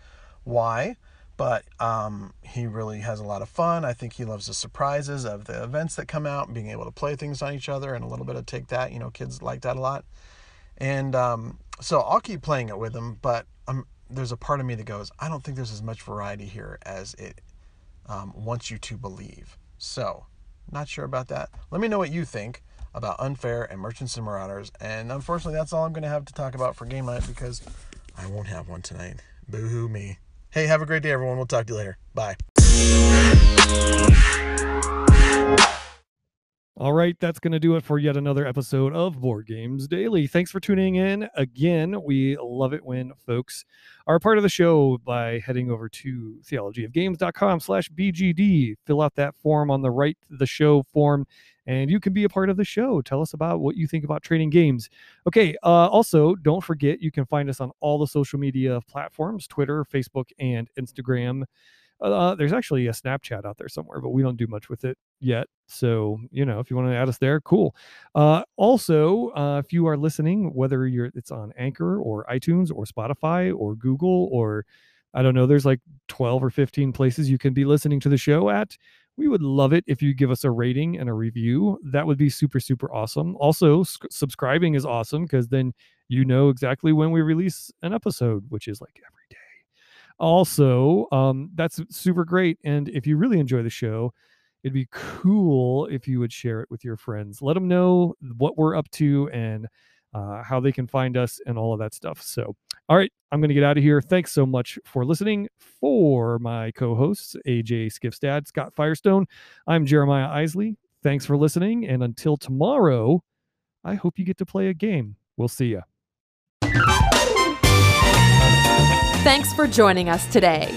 why 0.45 0.97
but 1.37 1.65
um, 1.81 2.35
he 2.43 2.67
really 2.67 3.01
has 3.01 3.21
a 3.21 3.25
lot 3.25 3.43
of 3.43 3.49
fun. 3.49 3.85
I 3.85 3.93
think 3.93 4.15
he 4.15 4.25
loves 4.25 4.47
the 4.47 4.55
surprises 4.55 5.25
of 5.25 5.47
the 5.47 5.63
events 5.63 5.97
that 5.97 6.07
come 6.07 6.27
out 6.27 6.47
and 6.47 6.55
being 6.55 6.71
able 6.71 6.85
to 6.85 6.91
play 6.91 7.17
things 7.17 7.43
on 7.43 7.55
each 7.55 7.69
other 7.69 7.95
and 7.95 8.05
a 8.05 8.09
little 8.09 8.27
bit 8.27 8.37
of 8.37 8.47
take 8.47 8.69
that. 8.69 8.93
You 8.93 8.99
know, 8.99 9.11
kids 9.11 9.43
like 9.43 9.63
that 9.63 9.77
a 9.77 9.81
lot. 9.81 10.05
And 10.79 11.15
um, 11.15 11.59
so 11.81 12.01
I'll 12.01 12.21
keep 12.21 12.43
playing 12.43 12.69
it 12.69 12.79
with 12.79 12.95
him, 12.95 13.19
but 13.23 13.47
um, 13.69 13.87
there's 14.11 14.33
a 14.33 14.37
part 14.37 14.61
of 14.61 14.67
me 14.67 14.75
that 14.75 14.85
goes, 14.85 15.11
I 15.19 15.29
don't 15.29 15.43
think 15.43 15.57
there's 15.57 15.73
as 15.73 15.83
much 15.83 16.03
variety 16.03 16.47
here 16.47 16.79
as 16.83 17.15
it 17.15 17.41
um, 18.07 18.33
wants 18.35 18.71
you 18.71 18.79
to 18.79 18.97
believe. 18.97 19.57
So, 19.79 20.27
not 20.71 20.89
sure 20.89 21.05
about 21.05 21.29
that. 21.29 21.51
Let 21.71 21.81
me 21.81 21.89
know 21.89 21.99
what 21.99 22.11
you 22.13 22.25
think 22.25 22.63
about 22.95 23.17
Unfair 23.19 23.65
and 23.65 23.81
Merchants 23.81 24.17
and 24.17 24.27
Marauders. 24.27 24.71
And 24.81 25.11
unfortunately, 25.11 25.59
that's 25.59 25.73
all 25.73 25.85
I'm 25.85 25.93
going 25.93 26.03
to 26.03 26.09
have 26.09 26.25
to 26.27 26.35
talk 26.35 26.55
about 26.55 26.77
for 26.77 26.85
game 26.85 27.07
night 27.07 27.27
because 27.27 27.63
I 28.17 28.27
won't 28.27 28.49
have 28.49 28.69
one 28.69 28.83
tonight. 28.83 29.17
Boo 29.49 29.69
hoo 29.69 29.89
me. 29.89 30.19
Hey, 30.53 30.67
have 30.67 30.83
a 30.83 30.87
great 30.87 31.03
day, 31.03 31.11
everyone. 31.11 31.39
We'll 31.39 31.47
talk 31.47 31.65
to 31.69 31.73
you 31.73 31.79
later. 31.79 31.97
Bye. 32.13 32.37
All 36.77 36.93
right, 36.93 37.17
that's 37.21 37.39
going 37.39 37.53
to 37.53 37.61
do 37.61 37.77
it 37.77 37.85
for 37.85 37.99
yet 37.99 38.19
another 38.19 38.47
episode 38.47 38.93
of 38.93 39.19
Board 39.19 39.47
Games 39.47 39.89
Daily. 39.89 40.27
Thanks 40.27 40.51
for 40.51 40.61
tuning 40.61 40.97
in. 40.97 41.27
Again, 41.37 42.03
we 42.05 42.37
love 42.39 42.75
it 42.75 42.85
when 42.85 43.13
folks 43.25 43.65
are 44.07 44.19
part 44.19 44.37
of 44.37 44.43
the 44.43 44.51
show 44.51 44.99
by 45.05 45.39
heading 45.39 45.71
over 45.71 45.89
to 45.89 46.41
theologyofgames.com 46.45 47.61
slash 47.61 47.89
BGD. 47.89 48.75
Fill 48.85 49.01
out 49.01 49.15
that 49.15 49.35
form 49.37 49.71
on 49.71 49.81
the 49.81 49.91
right, 49.91 50.19
the 50.29 50.45
show 50.45 50.83
form, 50.83 51.27
and 51.67 51.91
you 51.91 52.01
can 52.01 52.13
be 52.13 52.25
a 52.25 52.29
part 52.29 52.51
of 52.51 52.57
the 52.57 52.65
show. 52.65 53.01
Tell 53.03 53.21
us 53.21 53.35
about 53.35 53.61
what 53.61 53.77
you 53.77 53.87
think 53.87 54.05
about 54.05 54.23
trading 54.23 54.51
games. 54.51 54.91
Okay, 55.27 55.57
uh, 55.63 55.87
also, 55.89 56.35
don't 56.37 56.63
forget 56.63 57.01
you 57.01 57.11
can 57.11 57.25
find 57.25 57.49
us 57.49 57.61
on 57.61 57.71
all 57.81 57.99
the 57.99 58.07
social 58.07 58.39
media 58.39 58.81
platforms 58.89 59.47
Twitter, 59.47 59.85
Facebook, 59.85 60.31
and 60.39 60.69
Instagram. 60.79 61.45
Uh, 62.01 62.35
there's 62.35 62.53
actually 62.53 62.89
a 62.89 62.93
Snapchat 62.93 63.45
out 63.45 63.57
there 63.59 63.69
somewhere, 63.69 64.01
but 64.01 64.11
we 64.11 64.23
don't 64.23 64.37
do 64.37 64.49
much 64.49 64.69
with 64.69 64.85
it 64.85 64.99
yet. 65.21 65.47
So, 65.69 66.19
you 66.33 66.45
know, 66.45 66.59
if 66.59 66.69
you 66.69 66.77
want 66.77 66.89
to 66.89 66.97
add 66.97 67.09
us 67.09 67.19
there, 67.19 67.41
cool. 67.41 67.77
Uh, 68.17 68.43
also, 68.57 69.29
uh, 69.31 69.63
if 69.65 69.73
you 69.73 69.87
are 69.87 69.97
listening, 69.97 70.53
whether 70.53 70.87
you're 70.87 71.11
it's 71.15 71.31
on 71.31 71.53
Anchor 71.57 72.01
or 72.01 72.25
iTunes 72.29 72.73
or 72.75 72.85
Spotify 72.85 73.57
or 73.57 73.77
Google 73.77 74.29
or 74.33 74.67
I 75.15 75.23
don't 75.23 75.35
know, 75.35 75.47
there's 75.47 75.67
like 75.67 75.81
12 76.09 76.43
or 76.43 76.51
15 76.51 76.93
places 76.93 77.31
you 77.31 77.39
can 77.39 77.53
be 77.53 77.65
listening 77.65 78.01
to 78.01 78.09
the 78.09 78.17
show 78.17 78.49
at. 78.51 78.77
We 79.17 79.29
would 79.29 79.43
love 79.43 79.73
it 79.73 79.85
if 79.87 80.01
you 80.01 80.15
give 80.15 80.31
us 80.31 80.45
a 80.45 80.51
rating 80.51 80.99
and 80.99 81.09
a 81.09 81.13
review. 81.13 81.79
That 81.85 82.07
would 82.07 82.19
be 82.19 82.31
super, 82.31 82.61
super 82.61 82.93
awesome. 82.93 83.37
Also, 83.37 83.85
subscribing 84.11 84.75
is 84.75 84.87
awesome 84.87 85.25
because 85.25 85.49
then 85.49 85.73
you 86.09 86.25
know 86.25 86.49
exactly 86.49 86.93
when 86.93 87.11
we 87.11 87.21
release 87.21 87.71
an 87.83 87.93
episode, 87.93 88.45
which 88.49 88.69
is 88.69 88.81
like 88.81 89.01
every 89.07 89.27
day. 89.29 89.37
Also, 90.19 91.09
um, 91.13 91.51
that's 91.55 91.81
super 91.91 92.25
great. 92.25 92.59
And 92.65 92.89
if 92.89 93.07
you 93.07 93.17
really 93.17 93.39
enjoy 93.39 93.63
the 93.63 93.71
show, 93.71 94.13
it'd 94.63 94.73
be 94.73 94.89
cool 94.93 95.87
if 95.87 96.07
you 96.07 96.21
would 96.21 96.33
share 96.33 96.61
it 96.61 96.71
with 96.71 96.85
your 96.85 96.97
friends. 96.97 97.43
Let 97.43 97.55
them 97.55 97.69
know 97.69 98.15
what 98.39 98.57
we're 98.57 98.77
up 98.77 98.91
to 98.93 99.29
and 99.33 99.67
uh, 100.15 100.43
how 100.43 100.61
they 100.61 100.73
can 100.73 100.87
find 100.87 101.17
us 101.17 101.41
and 101.47 101.59
all 101.59 101.73
of 101.73 101.79
that 101.81 101.95
stuff. 101.95 102.21
So, 102.23 102.55
all 102.89 102.97
right, 102.97 103.13
I'm 103.31 103.41
going 103.41 103.49
to 103.49 103.55
get 103.55 103.65
out 103.65 103.79
of 103.79 103.83
here. 103.83 104.01
Thanks 104.01 104.33
so 104.33 104.45
much 104.45 104.79
for 104.85 105.05
listening. 105.05 105.49
For 105.59 106.39
my 106.39 106.71
co 106.73 106.95
hosts, 106.95 107.35
AJ 107.47 107.93
Skifstad, 107.99 108.47
Scott 108.47 108.75
Firestone, 108.75 109.27
I'm 109.67 109.87
Jeremiah 109.87 110.29
Isley. 110.29 110.77
Thanks 111.03 111.27
for 111.27 111.37
listening. 111.37 111.87
And 111.89 112.03
until 112.03 112.37
tomorrow, 112.37 113.23
I 113.85 113.95
hope 113.95 114.19
you 114.19 114.25
get 114.25 114.39
to 114.39 114.47
play 114.47 114.69
a 114.69 114.75
game. 114.75 115.17
We'll 115.37 115.49
see 115.49 115.67
you. 115.67 115.83
Thanks 119.25 119.53
for 119.55 119.67
joining 119.67 120.09
us 120.09 120.31
today. 120.33 120.77